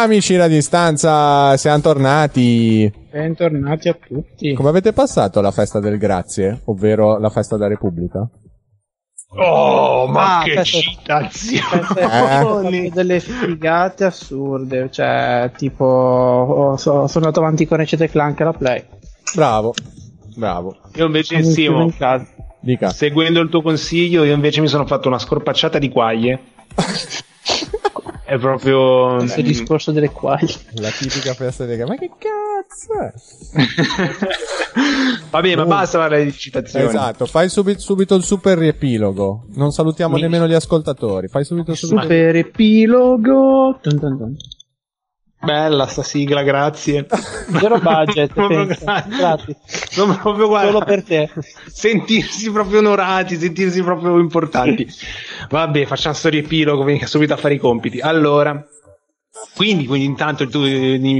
Amici 0.00 0.36
da 0.36 0.46
distanza, 0.46 1.56
siamo 1.56 1.80
tornati. 1.80 2.90
Bentornati 3.10 3.88
a 3.88 3.94
tutti. 3.94 4.52
Come 4.54 4.68
avete 4.68 4.92
passato 4.92 5.40
la 5.40 5.50
festa 5.50 5.80
del 5.80 5.98
grazie, 5.98 6.60
ovvero 6.66 7.18
la 7.18 7.30
festa 7.30 7.56
della 7.56 7.68
Repubblica? 7.68 8.28
Oh, 9.30 10.06
ma 10.06 10.38
Ah, 10.38 10.42
che 10.44 10.58
aspetta. 10.58 11.28
citazione! 11.28 11.82
Aspetta, 12.04 12.94
delle 12.94 13.20
figate 13.20 14.04
assurde, 14.04 14.88
cioè 14.90 15.50
tipo 15.56 15.84
oh, 15.84 16.76
so- 16.76 17.06
sono 17.08 17.24
andato 17.26 17.40
avanti 17.40 17.66
con 17.66 17.78
Recete 17.78 18.08
Clank 18.08 18.40
alla 18.40 18.52
Play. 18.52 18.84
Bravo, 19.34 19.74
bravo. 20.36 20.76
Io 20.94 21.06
invece, 21.06 21.42
Simo, 21.42 21.82
in 21.82 21.96
casa. 21.96 22.26
Dica. 22.60 22.90
seguendo 22.90 23.40
il 23.40 23.48
tuo 23.48 23.62
consiglio, 23.62 24.22
io 24.24 24.34
invece 24.34 24.60
mi 24.60 24.68
sono 24.68 24.86
fatto 24.86 25.08
una 25.08 25.18
scorpacciata 25.18 25.78
di 25.78 25.88
quaglie. 25.90 26.40
È 28.28 28.38
proprio. 28.38 29.16
Questo 29.16 29.40
discorso 29.40 29.90
delle 29.90 30.10
quaglie. 30.10 30.52
La 30.74 30.90
tipica 30.90 31.32
festa 31.32 31.64
del 31.64 31.86
Ma 31.86 31.96
che 31.96 32.10
cazzo 32.18 32.92
è? 33.00 33.10
Vabbè, 35.30 35.56
ma 35.56 35.64
basta 35.64 35.96
parlare 35.96 36.24
di 36.24 36.32
citazioni. 36.32 36.84
Esatto, 36.84 37.24
fai 37.24 37.48
subito, 37.48 37.80
subito 37.80 38.14
il 38.16 38.22
super 38.22 38.58
riepilogo. 38.58 39.46
Non 39.54 39.72
salutiamo 39.72 40.16
Mi- 40.16 40.20
nemmeno 40.20 40.46
gli 40.46 40.52
ascoltatori. 40.52 41.28
Fai 41.28 41.42
subito 41.46 41.74
subito. 41.74 42.02
Super 42.02 42.36
epilogo. 42.36 43.78
Dun 43.80 43.96
dun 43.96 44.16
dun. 44.18 44.36
Bella 45.40 45.86
sta 45.86 46.02
sigla, 46.02 46.42
grazie. 46.42 47.06
Zero 47.58 47.78
budget, 47.78 48.32
grazie. 48.34 49.56
Sono 49.64 50.16
proprio 50.16 50.48
guarda, 50.48 50.72
Solo 50.72 50.84
per 50.84 51.04
te. 51.04 51.30
sentirsi 51.72 52.50
proprio 52.50 52.80
onorati, 52.80 53.36
sentirsi 53.36 53.82
proprio 53.82 54.18
importanti. 54.18 54.86
Vabbè, 55.48 55.86
facciamo 55.86 56.14
sto 56.14 56.28
riepilogo, 56.28 56.82
venga 56.82 57.06
subito 57.06 57.34
a 57.34 57.36
fare 57.36 57.54
i 57.54 57.58
compiti. 57.58 58.00
Allora, 58.00 58.66
quindi, 59.54 59.86
quindi 59.86 60.06
intanto 60.06 60.48
tu, 60.48 60.60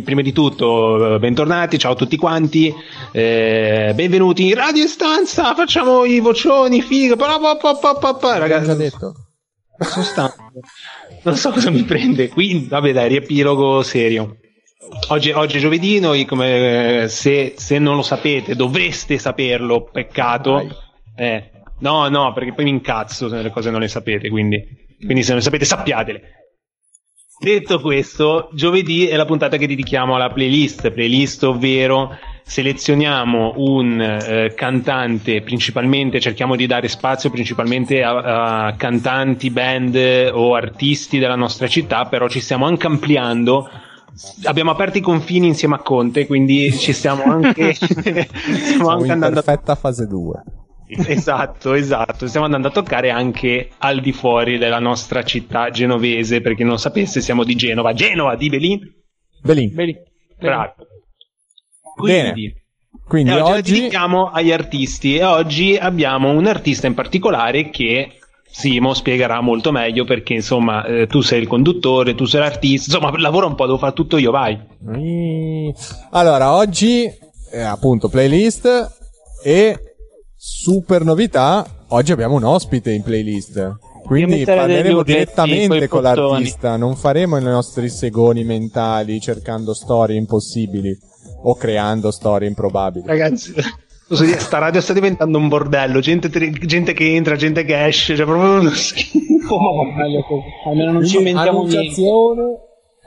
prima 0.02 0.22
di 0.22 0.32
tutto, 0.32 1.14
eh, 1.14 1.19
bentornati, 1.20 1.78
ciao 1.78 1.92
a 1.92 1.96
tutti 1.96 2.16
quanti, 2.16 2.74
eh, 3.12 3.92
benvenuti 3.94 4.46
in 4.46 4.55
Radio 4.55 4.86
Stanza, 4.89 5.55
facciamo 5.55 6.05
i 6.05 6.19
vocioni, 6.19 6.83
figo, 6.83 7.14
pa, 7.14 7.39
pa, 7.39 7.56
pa, 7.56 7.77
pa, 7.77 7.94
pa, 7.94 8.14
pa. 8.14 8.39
L'abbiamo 8.39 8.64
già 8.64 8.72
ragazzi, 8.72 8.77
detto. 8.77 9.14
Sono 9.84 10.04
stanco. 10.04 10.50
Non 11.22 11.36
so 11.36 11.50
cosa 11.50 11.70
mi 11.70 11.82
prende, 11.84 12.28
quindi 12.28 12.66
vabbè 12.68 12.92
dai, 12.92 13.08
riepilogo 13.08 13.82
serio. 13.82 14.36
Oggi, 15.08 15.30
oggi 15.30 15.58
è 15.58 15.60
giovedì, 15.60 16.00
noi 16.00 16.24
come 16.24 17.06
se, 17.08 17.54
se 17.56 17.78
non 17.78 17.96
lo 17.96 18.02
sapete, 18.02 18.54
dovreste 18.54 19.18
saperlo, 19.18 19.84
peccato. 19.84 20.66
Eh, 21.14 21.50
no, 21.80 22.08
no, 22.08 22.32
perché 22.32 22.52
poi 22.52 22.64
mi 22.64 22.70
incazzo 22.70 23.28
se 23.28 23.42
le 23.42 23.50
cose 23.50 23.70
non 23.70 23.80
le 23.80 23.88
sapete, 23.88 24.30
quindi, 24.30 24.64
quindi 24.98 25.22
se 25.22 25.28
non 25.28 25.38
le 25.38 25.44
sapete 25.44 25.64
sappiatele. 25.64 26.38
Detto 27.41 27.81
questo, 27.81 28.48
giovedì 28.53 29.06
è 29.06 29.14
la 29.14 29.25
puntata 29.25 29.56
che 29.56 29.69
dedichiamo 29.69 30.17
alla 30.17 30.28
playlist, 30.28 30.91
playlist 30.91 31.45
ovvero 31.45 32.17
selezioniamo 32.42 33.53
un 33.58 34.00
eh, 34.00 34.55
cantante, 34.56 35.42
principalmente 35.42 36.19
cerchiamo 36.19 36.56
di 36.56 36.67
dare 36.67 36.89
spazio 36.89 37.30
principalmente 37.30 38.03
a, 38.03 38.67
a 38.67 38.75
cantanti, 38.75 39.50
band 39.50 40.30
o 40.33 40.56
artisti 40.56 41.20
della 41.20 41.36
nostra 41.36 41.69
città, 41.69 42.06
però 42.06 42.27
ci 42.27 42.41
stiamo 42.41 42.67
anche 42.67 42.89
ampliando. 42.89 43.70
Abbiamo 44.45 44.73
aperto 44.73 44.98
i 44.98 45.02
confini 45.02 45.47
insieme 45.47 45.77
a 45.77 45.78
Conte, 45.78 46.27
quindi 46.27 46.73
ci 46.73 46.92
stiamo 46.92 47.23
anche, 47.23 47.75
stiamo 47.78 48.27
Siamo 48.64 48.89
anche 48.89 49.05
in 49.05 49.11
andando 49.12 49.39
a 49.39 49.42
perfetta 49.42 49.77
fase 49.77 50.08
2. 50.08 50.42
Esatto, 51.06 51.75
esatto. 51.75 52.27
Stiamo 52.27 52.47
andando 52.47 52.69
a 52.69 52.70
toccare 52.70 53.11
anche 53.11 53.70
al 53.78 54.00
di 54.00 54.12
fuori 54.12 54.58
della 54.58 54.78
nostra 54.78 55.22
città 55.22 55.70
genovese. 55.70 56.41
Per 56.41 56.55
chi 56.55 56.64
non 56.64 56.78
sapesse, 56.78 57.20
siamo 57.20 57.45
di 57.45 57.55
Genova. 57.55 57.92
Genova 57.92 58.36
di 58.36 58.48
Belin. 58.48 58.80
Belin. 59.42 59.97
Bravo. 60.39 60.75
Bene. 62.03 62.33
Quindi, 62.33 62.55
Quindi 63.06 63.30
oggi, 63.33 63.53
oggi 63.53 63.72
dedichiamo 63.72 64.30
agli 64.30 64.53
artisti. 64.53 65.17
E 65.17 65.25
oggi 65.25 65.77
abbiamo 65.77 66.30
un 66.30 66.47
artista 66.47 66.86
in 66.86 66.95
particolare 66.95 67.70
che 67.70 68.12
Simo 68.51 68.95
spiegherà 68.95 69.42
molto 69.42 69.70
meglio 69.73 70.05
perché 70.05 70.33
insomma 70.33 70.83
eh, 70.85 71.07
tu 71.07 71.20
sei 71.20 71.42
il 71.42 71.46
conduttore, 71.46 72.14
tu 72.14 72.24
sei 72.24 72.41
l'artista. 72.41 72.96
Insomma, 72.96 73.17
lavora 73.18 73.46
un 73.46 73.55
po', 73.55 73.67
devo 73.67 73.79
fare 73.79 73.92
tutto 73.92 74.17
io, 74.17 74.30
vai. 74.30 74.58
Mm. 74.89 75.68
Allora, 76.12 76.55
oggi 76.55 77.05
eh, 77.05 77.61
appunto 77.61 78.08
playlist 78.08 78.96
e 79.45 79.87
super 80.38 81.02
novità. 81.02 81.66
Oggi 81.88 82.12
abbiamo 82.12 82.36
un 82.36 82.44
ospite 82.44 82.92
in 82.92 83.02
playlist. 83.02 83.76
Quindi 84.04 84.44
parleremo 84.44 85.02
direttamente 85.02 85.88
con 85.88 86.02
bottoni. 86.02 86.30
l'artista, 86.30 86.76
non 86.76 86.96
faremo 86.96 87.36
i 87.36 87.42
nostri 87.42 87.90
segoni 87.90 88.44
mentali 88.44 89.20
cercando 89.20 89.74
storie 89.74 90.16
impossibili 90.16 90.96
o 91.42 91.54
creando 91.56 92.10
storie 92.10 92.48
improbabili. 92.48 93.06
Ragazzi, 93.06 93.52
posso 94.06 94.24
dire, 94.24 94.38
sta 94.38 94.58
radio 94.58 94.80
sta 94.80 94.94
diventando 94.94 95.36
un 95.36 95.48
bordello. 95.48 96.00
Gente, 96.00 96.30
gente 96.30 96.94
che 96.94 97.14
entra, 97.14 97.36
gente 97.36 97.64
che 97.64 97.84
esce, 97.84 98.16
cioè 98.16 98.24
proprio 98.24 98.60
uno 98.60 98.70
schifo. 98.72 99.58
Almeno 100.66 100.92
non 100.92 101.05
ci 101.05 101.18
inventiamo 101.18 101.64
niente. 101.64 102.00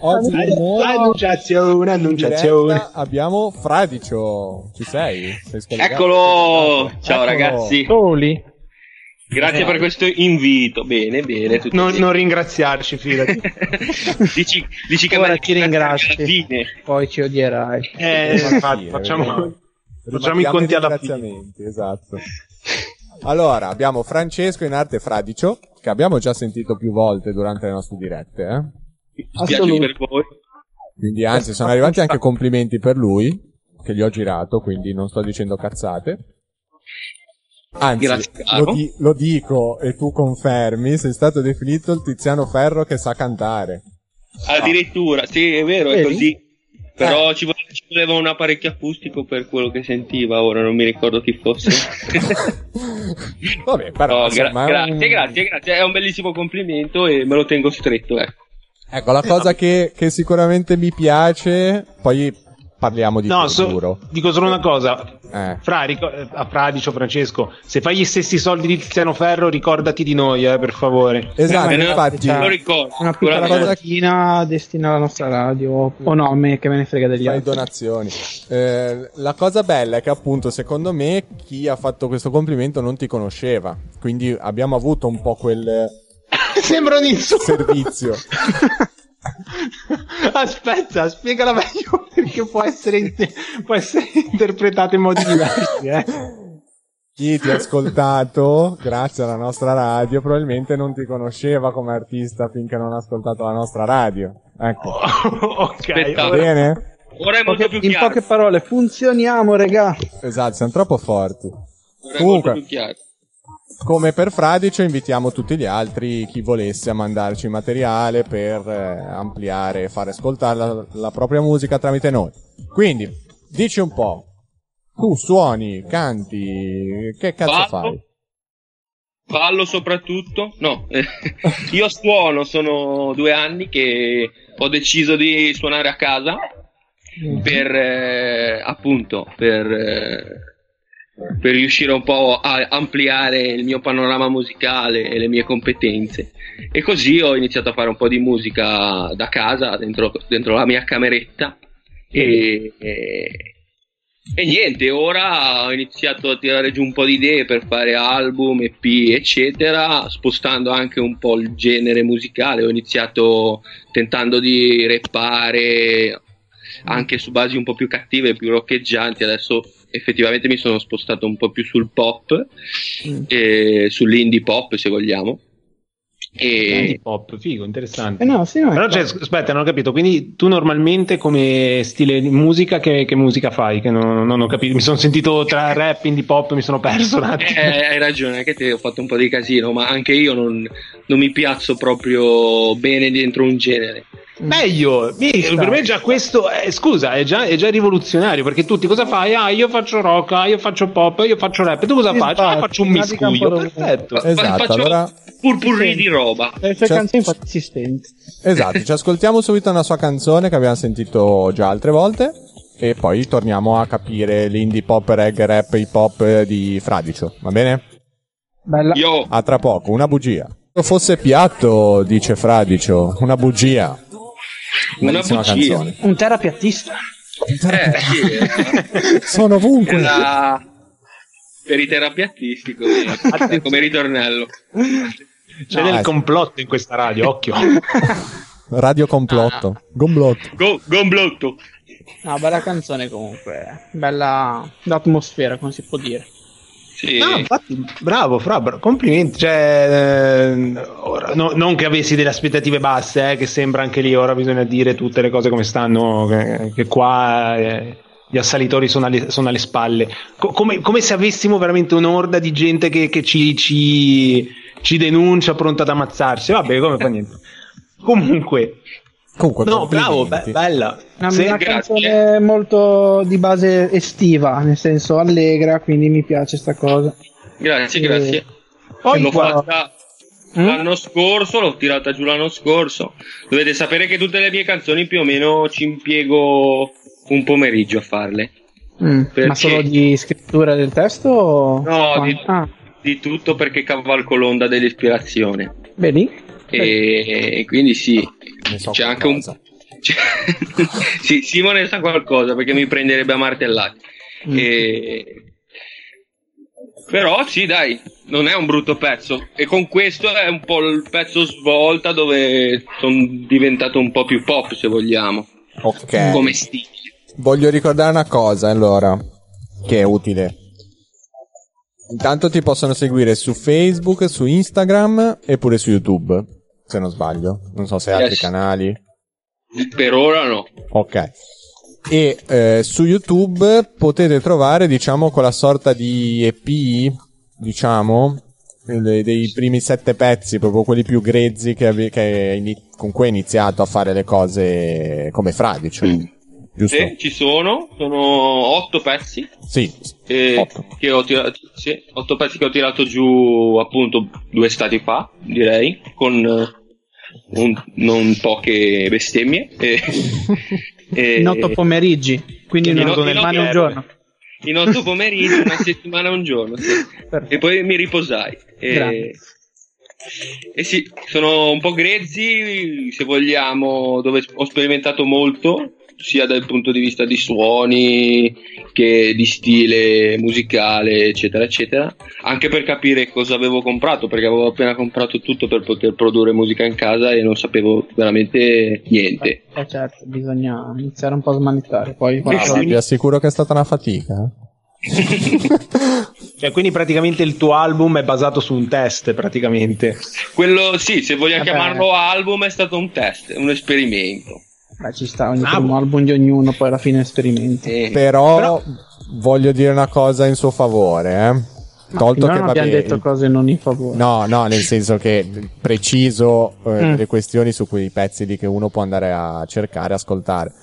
Annunciazione. 0.02 0.56
Oggi 0.60 0.84
Annunciazione, 0.84 1.92
annunciazione. 1.92 2.90
abbiamo 2.94 3.52
Fradicio. 3.52 4.72
Ci 4.76 4.84
sei? 4.84 5.32
Sei? 5.44 5.80
Eccolo! 5.80 6.92
Ciao 7.02 7.24
Eccolo. 7.24 7.26
ragazzi, 7.26 7.86
Soli. 7.86 8.44
grazie 9.30 9.64
per 9.66 9.78
questo 9.78 10.06
invito. 10.06 10.84
Bene, 10.84 11.22
bene. 11.22 11.60
Tutto 11.60 11.76
Non, 11.76 11.88
bene. 11.88 12.00
non 12.00 12.12
ringraziarci, 12.14 12.98
fidati. 12.98 13.40
dici, 14.36 14.66
dici 14.90 15.08
che 15.08 15.18
Ora 15.18 15.38
ti 15.38 15.54
fine. 16.26 16.66
Poi 16.84 17.08
ci 17.08 17.22
odierai. 17.22 17.92
Eh, 17.98 18.34
infatti, 18.34 18.90
facciamo, 18.90 19.54
facciamo 20.10 20.40
i 20.40 20.46
conti 20.46 20.74
alla 20.74 20.98
fine. 20.98 21.52
Esatto. 21.60 22.18
Allora, 23.24 23.68
abbiamo 23.70 24.02
Francesco 24.02 24.66
in 24.66 24.74
arte 24.74 24.98
Fradicio, 25.00 25.60
che 25.80 25.90
abbiamo 25.92 26.18
già 26.18 26.34
sentito 26.34 26.76
più 26.76 26.92
volte 26.92 27.32
durante 27.32 27.68
le 27.68 27.72
nostre 27.74 27.98
dirette, 27.98 28.42
eh? 28.44 28.80
Spiace 29.14 29.78
per 29.80 29.96
voi. 29.98 30.24
Quindi 30.98 31.26
anzi 31.26 31.54
sono 31.54 31.70
arrivati 31.72 32.00
anche 32.00 32.18
complimenti 32.18 32.80
per 32.80 32.96
lui, 32.96 33.40
che 33.84 33.96
gli 33.96 34.02
ho 34.02 34.10
girato, 34.10 34.60
quindi 34.60 34.94
non 34.94 35.08
sto 35.10 35.22
dicendo 35.22 35.56
cazzate. 35.56 36.18
Anzi, 37.74 38.06
lo, 38.58 38.74
di- 38.74 38.94
lo 39.00 39.14
dico 39.14 39.80
e 39.80 39.96
tu 39.96 40.12
confermi, 40.12 40.98
sei 40.98 41.14
stato 41.14 41.42
definito 41.42 41.94
il 41.94 42.02
Tiziano 42.04 42.46
Ferro 42.46 42.84
che 42.84 42.98
sa 42.98 43.14
cantare. 43.14 43.82
Addirittura, 44.48 45.26
sì, 45.26 45.56
è 45.56 45.64
vero, 45.64 45.90
è 45.92 45.96
Vedi? 46.02 46.04
così. 46.04 46.50
Però 46.96 47.32
Eh. 47.32 47.36
ci, 47.36 47.46
voleva, 47.46 47.70
ci 47.72 47.84
voleva 47.90 48.14
un 48.14 48.28
apparecchio 48.28 48.70
acustico 48.70 49.24
per 49.24 49.48
quello 49.48 49.72
che 49.72 49.84
sentiva, 49.84 50.44
ora 50.44 50.62
non 50.62 50.76
mi 50.76 50.84
ricordo 50.84 51.22
chi 51.22 51.40
fosse. 51.42 51.72
Vabbè, 53.66 53.92
però 53.92 54.24
No, 54.24 54.28
gra- 54.30 54.48
insomma, 54.48 54.66
è 54.66 54.68
grazie, 54.68 54.92
un- 54.94 54.98
grazie, 55.00 55.44
grazie, 55.46 55.74
è 55.76 55.84
un 55.84 55.92
bellissimo 55.92 56.32
complimento 56.34 57.08
e 57.08 57.26
me 57.26 57.36
lo 57.36 57.46
tengo 57.46 57.70
stretto, 57.70 58.20
ecco. 58.20 58.41
Ecco, 58.94 59.12
la 59.14 59.22
cosa 59.22 59.54
che, 59.56 59.94
che 59.96 60.10
sicuramente 60.10 60.76
mi 60.76 60.92
piace, 60.94 61.86
poi 62.02 62.36
parliamo 62.78 63.22
di 63.22 63.28
No, 63.28 63.48
so- 63.48 63.66
futuro. 63.66 64.00
dico 64.10 64.32
solo 64.32 64.48
una 64.48 64.60
cosa. 64.60 65.18
Eh. 65.34 65.58
Fra, 65.62 65.86
eh, 65.86 66.28
a 66.34 66.46
Fradicio, 66.46 66.92
Francesco, 66.92 67.54
se 67.64 67.80
fai 67.80 67.96
gli 67.96 68.04
stessi 68.04 68.38
soldi 68.38 68.68
di 68.68 68.78
Tiziano 68.78 69.14
Ferro, 69.14 69.48
ricordati 69.48 70.04
di 70.04 70.14
noi, 70.14 70.46
eh, 70.46 70.60
per 70.60 70.74
favore. 70.74 71.32
Esatto, 71.36 71.74
ne- 71.74 71.86
infatti, 71.88 72.28
lo 72.28 72.48
ricordo. 72.50 72.96
Una 73.00 73.14
piccola 73.14 73.40
cosa- 73.48 73.60
cosatina 73.60 74.44
destina 74.46 74.90
alla 74.90 74.98
nostra 74.98 75.30
radio. 75.30 75.94
O 76.04 76.14
no, 76.16 76.30
a 76.30 76.36
me 76.36 76.60
che 76.60 76.68
me 76.68 76.76
ne 76.78 76.86
frega 76.86 77.08
degli 77.08 77.24
fai 77.26 77.36
altri. 77.36 77.50
donazioni. 77.52 78.10
Eh, 78.50 79.10
la 79.16 79.34
cosa 79.36 79.64
bella 79.64 79.98
è 79.98 80.02
che 80.02 80.10
appunto 80.10 80.50
secondo 80.50 80.92
me 80.92 81.24
chi 81.46 81.70
ha 81.70 81.78
fatto 81.78 82.10
questo 82.10 82.30
complimento 82.30 82.82
non 82.82 82.98
ti 82.98 83.08
conosceva, 83.08 83.78
quindi 84.02 84.36
abbiamo 84.38 84.76
avuto 84.76 85.08
un 85.08 85.22
po' 85.22 85.36
quel 85.36 85.88
Sembra 86.66 86.98
un 86.98 87.06
insulto. 87.06 87.44
servizio. 87.44 88.16
Aspetta, 90.34 91.10
spiegala 91.10 91.54
meglio 91.54 92.08
perché 92.14 92.46
può 92.46 92.64
essere, 92.64 92.98
inter- 92.98 93.32
può 93.64 93.76
essere 93.76 94.06
interpretato 94.32 94.96
in 94.96 95.02
modi 95.02 95.24
diversi. 95.24 95.88
Eh. 95.88 96.06
Chi 97.14 97.38
ti 97.40 97.50
ha 97.52 97.56
ascoltato 97.56 98.78
grazie 98.82 99.24
alla 99.24 99.36
nostra 99.36 99.74
radio 99.74 100.22
probabilmente 100.22 100.76
non 100.76 100.94
ti 100.94 101.06
conosceva 101.06 101.72
come 101.72 101.94
artista 101.94 102.50
finché 102.50 102.78
non 102.78 102.94
ha 102.94 102.98
ascoltato 102.98 103.44
la 103.44 103.52
nostra 103.52 103.86
radio. 103.86 104.34
Ecco, 104.58 104.90
ok, 105.62 105.90
Aspetta. 105.90 106.30
va 106.30 106.36
bene? 106.36 106.96
Ora 107.20 107.40
è 107.40 107.44
molto 107.44 107.64
Poche- 107.66 107.68
più 107.68 107.88
in 107.88 107.90
chiaro. 107.94 108.08
poche 108.08 108.22
parole, 108.22 108.60
funzioniamo, 108.62 109.56
regà. 109.56 109.96
Esatto, 110.22 110.54
siamo 110.56 110.72
troppo 110.72 110.98
forti. 110.98 111.48
Ora 111.48 112.14
è 112.14 112.18
Comunque, 112.18 112.52
molto 112.52 112.66
più 112.66 112.66
chiaro. 112.78 112.94
Come 113.84 114.14
per 114.14 114.32
Fradicio 114.32 114.84
invitiamo 114.84 115.32
tutti 115.32 115.58
gli 115.58 115.66
altri, 115.66 116.28
chi 116.28 116.42
volesse, 116.42 116.92
a 116.92 116.94
mandarci 116.94 117.48
materiale 117.48 118.24
per 118.24 118.68
eh, 118.68 119.06
ampliare 119.12 119.84
e 119.84 119.90
fare 119.90 120.12
ascoltare 120.12 120.58
la, 120.58 120.86
la 120.94 121.12
propria 121.12 121.42
musica 121.42 121.80
tramite 121.80 122.12
noi. 122.12 122.30
Quindi, 122.72 123.10
dici 123.50 123.80
un 123.80 123.92
po', 123.92 124.26
tu 124.94 125.16
suoni, 125.16 125.84
canti, 125.88 127.16
che 127.20 127.34
cazzo 127.34 127.52
Ballo. 127.52 127.68
fai? 127.68 128.10
Ballo 129.26 129.66
soprattutto, 129.66 130.54
no, 130.60 130.88
io 131.72 131.90
suono, 131.90 132.44
sono 132.44 133.14
due 133.14 133.32
anni 133.32 133.70
che 133.70 134.30
ho 134.58 134.68
deciso 134.68 135.16
di 135.16 135.54
suonare 135.54 135.88
a 135.88 135.96
casa 135.96 136.38
per 137.42 137.76
eh, 137.76 138.62
appunto 138.64 139.28
per, 139.36 139.72
eh, 139.72 140.51
per 141.40 141.54
riuscire 141.54 141.92
un 141.92 142.04
po' 142.04 142.40
a 142.42 142.68
ampliare 142.70 143.42
il 143.42 143.64
mio 143.64 143.80
panorama 143.80 144.30
musicale 144.30 145.10
e 145.10 145.18
le 145.18 145.28
mie 145.28 145.44
competenze 145.44 146.32
e 146.72 146.82
così 146.82 147.20
ho 147.20 147.36
iniziato 147.36 147.70
a 147.70 147.74
fare 147.74 147.90
un 147.90 147.96
po' 147.96 148.08
di 148.08 148.20
musica 148.20 149.14
da 149.16 149.30
casa 149.30 149.78
dentro, 149.78 150.12
dentro 150.28 150.56
la 150.56 150.66
mia 150.66 150.84
cameretta 150.84 151.58
e, 152.12 152.74
e, 152.78 153.52
e 154.36 154.46
niente, 154.46 154.90
ora 154.90 155.66
ho 155.66 155.74
iniziato 155.74 156.30
a 156.30 156.38
tirare 156.38 156.72
giù 156.72 156.84
un 156.84 156.94
po' 156.94 157.06
di 157.06 157.14
idee 157.14 157.46
per 157.46 157.66
fare 157.66 157.96
album, 157.96 158.62
EP, 158.62 158.84
eccetera, 158.84 160.08
spostando 160.10 160.72
anche 160.72 161.00
un 161.00 161.18
po' 161.18 161.38
il 161.38 161.56
genere 161.56 162.04
musicale. 162.04 162.64
Ho 162.64 162.70
iniziato 162.70 163.64
tentando 163.92 164.40
di 164.40 164.86
reppare 164.86 166.22
anche 166.84 167.18
su 167.18 167.32
basi 167.32 167.58
un 167.58 167.64
po' 167.64 167.74
più 167.74 167.88
cattive, 167.88 168.36
più 168.36 168.50
roccheggianti. 168.50 169.24
Adesso 169.24 169.62
effettivamente 169.92 170.48
mi 170.48 170.58
sono 170.58 170.80
spostato 170.80 171.26
un 171.26 171.38
po' 171.38 171.52
più 171.52 171.64
sul 171.64 171.90
pop, 171.94 172.48
Mm. 173.08 173.24
e 173.28 173.88
sull'indie 173.90 174.42
pop 174.42 174.76
se 174.76 174.90
vogliamo. 174.90 175.40
Indie 176.34 176.94
E 176.94 177.00
pop, 177.04 177.38
figo, 177.38 177.66
interessante. 177.66 178.24
Eh 178.24 178.26
no, 178.26 178.46
sì, 178.46 178.62
no, 178.62 178.70
Però, 178.70 178.88
cioè, 178.90 179.02
aspetta, 179.02 179.52
non 179.52 179.64
ho 179.64 179.66
capito. 179.66 179.92
Quindi 179.92 180.36
tu 180.38 180.48
normalmente 180.48 181.18
come 181.18 181.82
stile 181.84 182.22
di 182.22 182.30
musica, 182.30 182.80
che, 182.80 183.04
che 183.04 183.16
musica 183.16 183.52
fai? 183.52 183.82
Che 183.82 183.90
non, 183.90 184.26
non 184.26 184.40
ho 184.40 184.48
capito. 184.48 184.74
Mi 184.74 184.80
sono 184.80 184.96
sentito 184.96 185.44
tra 185.44 185.74
rap, 185.74 186.06
indie 186.06 186.24
pop, 186.24 186.54
mi 186.54 186.62
sono 186.62 186.80
perso 186.80 187.18
un 187.18 187.24
attimo. 187.24 187.60
Eh, 187.60 187.86
hai 187.86 188.00
ragione, 188.00 188.38
anche 188.38 188.54
te 188.54 188.72
ho 188.72 188.78
fatto 188.78 189.02
un 189.02 189.08
po' 189.08 189.18
di 189.18 189.28
casino, 189.28 189.74
ma 189.74 189.90
anche 189.90 190.14
io 190.14 190.34
non, 190.34 190.66
non 191.08 191.20
mi 191.20 191.32
piazzo 191.32 191.76
proprio 191.76 192.76
bene 192.78 193.12
dentro 193.12 193.44
un 193.44 193.58
genere. 193.58 194.06
Meglio, 194.42 195.14
mi- 195.18 195.42
sta. 195.42 195.56
per 195.56 195.70
me 195.70 195.82
già 195.84 196.00
questo, 196.00 196.50
eh, 196.50 196.72
scusa, 196.72 197.14
è 197.14 197.24
già, 197.24 197.44
è 197.46 197.56
già 197.56 197.70
rivoluzionario 197.70 198.44
perché 198.44 198.66
tutti 198.66 198.88
cosa 198.88 199.06
fai? 199.06 199.34
Ah, 199.36 199.50
io 199.50 199.70
faccio 199.70 200.02
rock, 200.02 200.32
ah, 200.32 200.48
io 200.48 200.58
faccio 200.58 200.90
pop, 200.90 201.20
io 201.26 201.38
faccio 201.38 201.64
rap. 201.64 201.84
E 201.84 201.88
tu 201.88 201.96
cosa 201.96 202.12
Sì, 202.12 202.18
facci? 202.18 202.42
Ah, 202.42 202.44
infatti, 202.54 202.60
faccio 202.62 202.82
un 202.82 202.88
infatti 202.96 203.12
miscuglio. 203.24 203.50
Perfetto. 203.58 204.24
Esatto, 204.24 204.58
faccio 204.66 204.74
allora- 204.74 205.12
purpurri 205.40 205.96
di 205.96 206.08
roba. 206.08 206.52
Le 206.60 206.76
sue 206.76 206.88
Cioè- 206.88 206.98
canzoni 206.98 207.24
consistenti. 207.24 208.10
Esatto, 208.44 208.84
ci 208.84 208.92
ascoltiamo 208.92 209.42
subito 209.42 209.70
una 209.70 209.84
sua 209.84 209.98
canzone 209.98 210.50
che 210.50 210.56
abbiamo 210.56 210.76
sentito 210.76 211.52
già 211.54 211.70
altre 211.70 211.92
volte 211.92 212.32
e 212.78 212.96
poi 212.96 213.28
torniamo 213.28 213.80
a 213.80 213.86
capire 213.86 214.48
l'indie 214.48 214.84
pop, 214.84 215.08
reggae, 215.10 215.46
rap, 215.46 215.74
hip 215.76 215.94
hop 215.96 216.42
di 216.44 216.80
Fradicio, 216.82 217.36
va 217.42 217.50
bene? 217.52 217.82
Bella. 218.64 218.94
Io 218.96 219.26
A 219.28 219.42
tra 219.42 219.58
poco, 219.60 219.92
una 219.92 220.08
bugia. 220.08 220.48
Se 220.74 220.84
fosse 220.84 221.18
piatto, 221.18 222.02
dice 222.04 222.36
Fradicio, 222.36 223.18
una 223.20 223.36
bugia. 223.36 223.98
Una 225.00 225.12
Bellissima 225.12 225.44
canzone. 225.44 225.96
Un 226.00 226.16
terapiattista. 226.16 226.94
Eh, 227.48 228.00
sì, 228.00 228.22
eh. 228.22 229.22
Sono 229.24 229.56
ovunque. 229.56 230.00
La- 230.00 230.64
per 231.64 231.80
i 231.80 231.88
terapiattisti 231.88 232.76
come, 232.76 233.60
come 233.62 233.80
ritornello. 233.80 234.48
C'è 235.68 235.80
No, 235.82 235.84
del 235.86 235.96
eh. 235.98 236.02
complotto 236.02 236.60
in 236.62 236.68
questa 236.68 236.96
radio, 236.96 237.30
occhio. 237.30 237.54
Radio 238.74 239.06
complotto. 239.06 239.82
Gomblotto. 239.92 240.50
Go, 240.54 240.80
gomblotto. 240.86 241.58
No, 242.24 242.38
bella 242.40 242.62
canzone 242.62 243.10
comunque. 243.10 243.90
Bella 243.92 244.70
l'atmosfera, 244.84 245.58
come 245.58 245.72
si 245.74 245.82
può 245.84 245.98
dire. 245.98 246.26
Sì. 247.04 247.18
No, 247.18 247.36
infatti, 247.36 247.84
bravo, 248.00 248.38
Fra, 248.38 248.62
complimenti. 248.80 249.40
Cioè, 249.40 250.52
eh, 250.54 250.78
ora, 251.00 251.34
no- 251.34 251.54
non 251.56 251.74
che 251.74 251.86
avessi 251.86 252.16
delle 252.16 252.30
aspettative 252.30 252.80
basse, 252.80 253.32
eh, 253.32 253.38
che 253.38 253.48
sembra 253.48 253.82
anche 253.82 254.02
lì, 254.02 254.14
ora 254.14 254.36
bisogna 254.36 254.64
dire 254.64 254.94
tutte 254.94 255.22
le 255.22 255.32
cose 255.32 255.50
come 255.50 255.64
stanno, 255.64 256.28
che, 256.28 256.72
che 256.76 256.86
qua 256.86 257.58
eh, 257.58 257.98
gli 258.30 258.38
assalitori 258.38 258.88
sono 258.88 259.08
alle, 259.08 259.32
sono 259.32 259.50
alle 259.50 259.58
spalle. 259.58 260.10
Co- 260.38 260.52
come, 260.52 260.80
come 260.82 261.02
se 261.02 261.14
avessimo 261.14 261.58
veramente 261.58 261.96
un'orda 261.96 262.38
di 262.38 262.52
gente 262.52 262.90
che, 262.90 263.10
che 263.10 263.24
ci, 263.24 263.56
ci, 263.56 264.48
ci 264.82 264.98
denuncia 264.98 265.56
pronta 265.56 265.82
ad 265.82 265.90
ammazzarsi. 265.90 266.52
Vabbè, 266.52 266.80
come 266.80 266.98
fa 266.98 267.08
niente. 267.08 267.40
Comunque, 268.04 268.82
Comunque, 269.42 269.66
no, 269.66 269.88
bravo, 269.88 270.26
be- 270.26 270.44
bella. 270.52 270.98
Una, 271.18 271.30
Sì, 271.32 271.42
una 271.46 271.58
grazie. 271.58 271.96
canzone 271.96 272.40
molto 272.40 273.24
di 273.26 273.38
base 273.40 273.90
estiva, 273.92 274.60
nel 274.60 274.78
senso 274.78 275.18
allegra, 275.18 275.80
quindi 275.80 276.10
mi 276.10 276.24
piace 276.24 276.58
sta 276.58 276.76
cosa. 276.76 277.14
Grazie, 277.58 278.00
Eh, 278.00 278.04
grazie. 278.04 278.46
Poi 279.02 279.20
L'ho 279.22 279.32
qua- 279.32 279.50
fatta 279.66 279.92
Mm? 280.60 280.66
l'anno 280.68 280.96
scorso, 280.96 281.60
l'ho 281.60 281.76
tirata 281.78 282.12
giù 282.12 282.24
l'anno 282.24 282.50
scorso. 282.50 283.14
Dovete 283.50 283.74
sapere 283.74 284.06
che 284.06 284.18
tutte 284.18 284.40
le 284.40 284.52
mie 284.52 284.64
canzoni 284.64 285.08
più 285.08 285.22
o 285.22 285.24
meno 285.24 285.68
ci 285.70 285.86
impiego 285.86 286.92
un 287.30 287.44
pomeriggio 287.44 287.98
a 288.00 288.02
farle. 288.02 288.52
Mm, 289.02 289.22
Perché? 289.34 289.48
Ma 289.48 289.56
solo 289.56 289.82
di 289.82 290.16
scrittura 290.18 290.76
del 290.76 290.92
testo? 290.92 291.30
o- 291.30 291.82
No, 291.84 292.24
di- 292.26 292.38
Ah, 292.46 292.68
Di 293.02 293.20
tutto 293.20 293.56
perché 293.56 293.82
cavalco 293.82 294.36
l'onda 294.36 294.68
dell'ispirazione. 294.68 295.74
vedi? 295.96 296.30
E, 296.70 297.58
e 297.60 297.66
quindi 297.66 297.94
sì, 297.96 298.26
Ne 298.72 298.80
so 298.80 298.92
c'è 298.92 299.04
anche 299.04 299.28
un... 299.28 299.40
c'è- 299.42 300.16
sì, 301.22 301.42
Simone 301.42 301.88
sa 301.88 302.00
qualcosa 302.00 302.56
perché 302.56 302.74
mi 302.74 302.88
prenderebbe 302.88 303.34
a 303.34 303.38
martellati. 303.38 304.00
Mm. 304.50 304.58
E... 304.58 305.26
Però 307.10 307.46
sì, 307.46 307.66
dai, 307.66 308.00
non 308.28 308.48
è 308.48 308.56
un 308.56 308.66
brutto 308.66 308.96
pezzo. 308.96 309.48
E 309.56 309.66
con 309.66 309.88
questo 309.88 310.34
è 310.34 310.48
un 310.48 310.62
po' 310.62 310.80
il 310.88 311.04
pezzo 311.10 311.46
svolta 311.46 312.14
dove 312.14 312.84
sono 313.00 313.28
diventato 313.48 314.00
un 314.00 314.12
po' 314.12 314.24
più 314.24 314.44
pop, 314.44 314.74
se 314.74 314.88
vogliamo, 314.88 315.46
Ok. 315.82 316.32
come 316.32 316.54
stile. 316.54 316.88
Voglio 317.38 317.70
ricordare 317.70 318.12
una 318.12 318.26
cosa, 318.26 318.70
allora, 318.70 319.18
che 319.86 320.00
è 320.00 320.04
utile. 320.04 320.56
Intanto 322.12 322.50
ti 322.50 322.62
possono 322.62 322.94
seguire 322.94 323.36
su 323.36 323.54
Facebook, 323.54 324.30
su 324.30 324.46
Instagram 324.46 325.40
e 325.46 325.58
pure 325.58 325.78
su 325.78 325.90
YouTube, 325.92 326.44
se 326.92 327.00
non 327.00 327.10
sbaglio. 327.10 327.60
Non 327.76 327.88
so 327.88 327.98
se 328.00 328.10
hai 328.12 328.18
altri 328.18 328.32
Yes. 328.34 328.40
canali. 328.42 328.94
Per 329.96 330.14
ora 330.14 330.48
no. 330.48 330.66
Ok. 330.90 331.32
E 332.10 332.38
eh, 332.48 332.82
su 332.84 333.06
YouTube 333.06 333.92
potete 333.98 334.42
trovare, 334.42 334.88
diciamo, 334.88 335.30
quella 335.32 335.52
sorta 335.52 335.94
di 335.94 336.44
EP, 336.44 337.14
diciamo, 337.58 338.38
dei, 338.86 339.24
dei 339.24 339.52
primi 339.54 339.80
sette 339.80 340.14
pezzi, 340.16 340.60
proprio 340.60 340.84
quelli 340.84 341.04
più 341.04 341.22
grezzi 341.22 341.74
che 341.74 341.88
ave- 341.88 342.10
che 342.10 342.56
ini- 342.58 342.90
con 342.98 343.12
cui 343.12 343.26
hai 343.26 343.30
iniziato 343.30 343.82
a 343.82 343.86
fare 343.86 344.14
le 344.14 344.24
cose 344.24 345.30
come 345.32 345.52
fradicio. 345.54 346.06
Giusto? 346.74 346.96
Sì, 346.96 347.16
ci 347.18 347.30
sono, 347.30 347.90
sono 347.98 348.18
otto 348.18 349.02
pezzi. 349.02 349.48
Sì. 349.68 349.92
eh, 350.28 350.58
Otto. 350.58 350.86
che 350.98 351.12
ho 351.12 351.24
tirato, 351.24 351.52
sì, 351.76 351.94
otto 352.14 352.36
pezzi 352.38 352.58
che 352.58 352.66
ho 352.66 352.70
tirato 352.70 353.04
giù 353.04 353.78
appunto 353.78 354.28
due 354.50 354.70
stati 354.70 355.00
fa, 355.00 355.30
direi, 355.44 356.02
con 356.16 356.42
un- 357.52 357.84
non 357.96 358.36
poche 358.40 359.08
bestemmie. 359.10 359.70
E, 359.78 360.00
e- 361.14 361.40
In 361.40 361.48
otto 361.48 361.70
pomeriggi, 361.70 362.42
quindi 362.68 362.90
In 362.90 362.96
non 362.98 363.10
otto- 363.10 363.22
otto- 363.22 363.60
un 363.60 363.70
giorno. 363.72 364.06
in 364.66 364.78
otto 364.78 365.02
pomeriggi, 365.04 365.60
una 365.60 365.76
settimana 365.78 366.30
un 366.30 366.44
giorno. 366.44 366.78
sì. 366.78 366.92
E 367.50 367.58
poi 367.58 367.84
mi 367.84 367.96
riposai. 367.96 368.58
E, 368.80 369.32
e 370.76 370.84
sì, 370.84 371.10
sono 371.28 371.72
un 371.72 371.80
po' 371.80 371.94
grezzi, 371.94 373.12
se 373.12 373.24
vogliamo, 373.24 374.22
dove 374.22 374.44
ho 374.54 374.66
sperimentato 374.66 375.26
molto, 375.26 375.94
sia 376.22 376.46
dal 376.46 376.66
punto 376.66 376.92
di 376.92 377.00
vista 377.00 377.26
di 377.26 377.38
suoni 377.38 378.56
che 378.94 379.34
di 379.36 379.46
stile 379.46 380.38
musicale, 380.38 381.26
eccetera, 381.26 381.64
eccetera. 381.64 382.14
Anche 382.44 382.70
per 382.70 382.84
capire 382.84 383.30
cosa 383.30 383.56
avevo 383.56 383.82
comprato, 383.82 384.28
perché 384.28 384.46
avevo 384.46 384.68
appena 384.68 384.96
comprato 384.96 385.40
tutto 385.40 385.68
per 385.68 385.82
poter 385.82 386.14
produrre 386.14 386.52
musica 386.52 386.86
in 386.86 386.96
casa 386.96 387.32
e 387.32 387.42
non 387.42 387.56
sapevo 387.56 388.08
veramente 388.16 389.02
niente. 389.08 389.64
Eh 389.74 389.88
certo, 389.88 390.26
bisogna 390.26 390.94
iniziare 390.98 391.34
un 391.34 391.42
po' 391.42 391.52
a 391.52 391.56
smanettare. 391.56 392.14
Poi 392.14 392.42
quando- 392.42 392.80
vi 392.80 392.94
assicuro 392.94 393.40
che 393.40 393.48
è 393.48 393.52
stata 393.52 393.74
una 393.74 393.84
fatica. 393.84 394.50
Cioè, 396.62 396.70
quindi 396.70 396.92
praticamente 396.92 397.42
il 397.42 397.58
tuo 397.58 397.74
album 397.74 398.20
è 398.20 398.24
basato 398.24 398.60
su 398.60 398.76
un 398.76 398.88
test, 398.88 399.34
praticamente. 399.34 400.16
Quello 400.54 400.96
sì, 401.00 401.24
se 401.24 401.36
vogliamo 401.36 401.64
Vabbè. 401.64 401.76
chiamarlo 401.76 402.14
album, 402.14 402.66
è 402.66 402.70
stato 402.70 403.00
un 403.00 403.12
test, 403.12 403.52
un 403.58 403.72
esperimento. 403.72 404.62
Beh, 405.02 405.14
ci 405.14 405.26
sta, 405.26 405.50
ogni 405.50 405.64
Ah, 405.64 405.72
primo 405.76 405.88
boh. 405.88 405.96
album 405.98 406.24
di 406.24 406.32
ognuno, 406.32 406.74
poi 406.74 406.88
alla 406.90 406.98
fine 406.98 407.22
esperimenti. 407.22 407.90
Eh, 408.06 408.10
Però, 408.12 408.56
Però- 408.56 408.82
voglio 409.32 409.72
dire 409.72 409.90
una 409.92 410.08
cosa 410.08 410.46
in 410.46 410.56
suo 410.56 410.70
favore, 410.72 411.34
eh. 411.34 411.80
Ma 412.14 412.20
Tolto 412.20 412.42
che 412.46 412.52
non 412.52 412.58
vabbè, 412.66 412.70
abbiamo 412.80 412.90
detto 412.92 413.14
il- 413.16 413.22
cose 413.22 413.48
non 413.48 413.70
in 413.70 413.78
favore. 413.80 414.18
No, 414.18 414.46
no, 414.46 414.66
nel 414.68 414.82
senso 414.82 415.16
che 415.18 415.50
preciso 415.80 416.74
eh, 416.86 416.90
Mm. 417.06 417.16
le 417.16 417.26
questioni 417.26 417.72
su 417.72 417.88
quei 417.88 418.10
pezzi 418.10 418.46
lì 418.46 418.58
che 418.58 418.68
uno 418.68 418.90
può 418.90 419.02
andare 419.02 419.32
a 419.32 419.64
cercare, 419.66 420.14
ascoltare. 420.14 420.74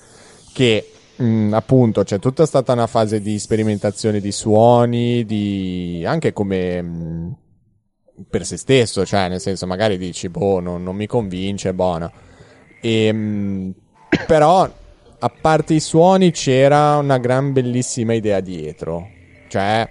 Che 0.51 0.89
mh, 1.17 1.53
appunto 1.53 2.03
c'è 2.03 2.17
tutta 2.17 2.45
stata 2.47 2.73
una 2.73 2.87
fase 2.87 3.21
di 3.21 3.37
sperimentazione 3.37 4.19
di 4.19 4.31
suoni, 4.31 5.23
di 5.23 6.03
anche 6.05 6.33
come 6.33 6.81
mh, 6.81 7.35
per 8.27 8.43
se 8.45 8.57
stesso, 8.57 9.05
cioè 9.05 9.29
nel 9.29 9.39
senso 9.39 9.67
magari 9.67 9.97
dici 9.99 10.29
boh, 10.29 10.59
non, 10.59 10.81
non 10.81 10.95
mi 10.95 11.05
convince, 11.05 11.73
buona. 11.75 12.11
E, 12.81 13.13
mh, 13.13 13.73
però, 14.25 14.69
a 15.19 15.31
parte 15.41 15.73
i 15.73 15.79
suoni, 15.79 16.31
c'era 16.31 16.97
una 16.97 17.17
gran 17.17 17.53
bellissima 17.53 18.13
idea 18.13 18.39
dietro. 18.39 19.07
Cioè, 19.47 19.87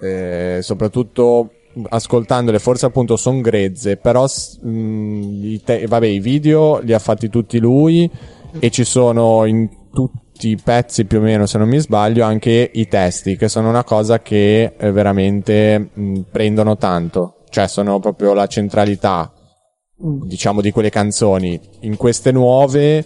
eh, 0.00 0.58
soprattutto 0.62 1.50
ascoltandole, 1.88 2.58
forse 2.58 2.86
appunto 2.86 3.16
sono 3.16 3.40
grezze, 3.40 3.96
però 3.96 4.24
mh, 4.24 5.40
i, 5.42 5.62
te- 5.64 5.86
vabbè, 5.86 6.06
i 6.06 6.20
video 6.20 6.78
li 6.78 6.92
ha 6.92 6.98
fatti 6.98 7.28
tutti 7.28 7.58
lui 7.58 8.10
e 8.58 8.70
ci 8.70 8.84
sono 8.84 9.44
in 9.44 9.68
tutti 9.92 10.50
i 10.50 10.56
pezzi 10.62 11.04
più 11.04 11.18
o 11.18 11.22
meno, 11.22 11.46
se 11.46 11.58
non 11.58 11.68
mi 11.68 11.78
sbaglio, 11.78 12.24
anche 12.24 12.70
i 12.72 12.86
testi, 12.86 13.36
che 13.36 13.48
sono 13.48 13.68
una 13.68 13.84
cosa 13.84 14.20
che 14.20 14.74
eh, 14.76 14.92
veramente 14.92 15.90
mh, 15.92 16.20
prendono 16.30 16.76
tanto. 16.76 17.36
Cioè, 17.48 17.68
sono 17.68 17.98
proprio 18.00 18.32
la 18.34 18.46
centralità 18.46 19.32
diciamo 19.96 20.60
di 20.60 20.72
quelle 20.72 20.90
canzoni 20.90 21.58
in 21.80 21.96
queste 21.96 22.32
nuove 22.32 23.04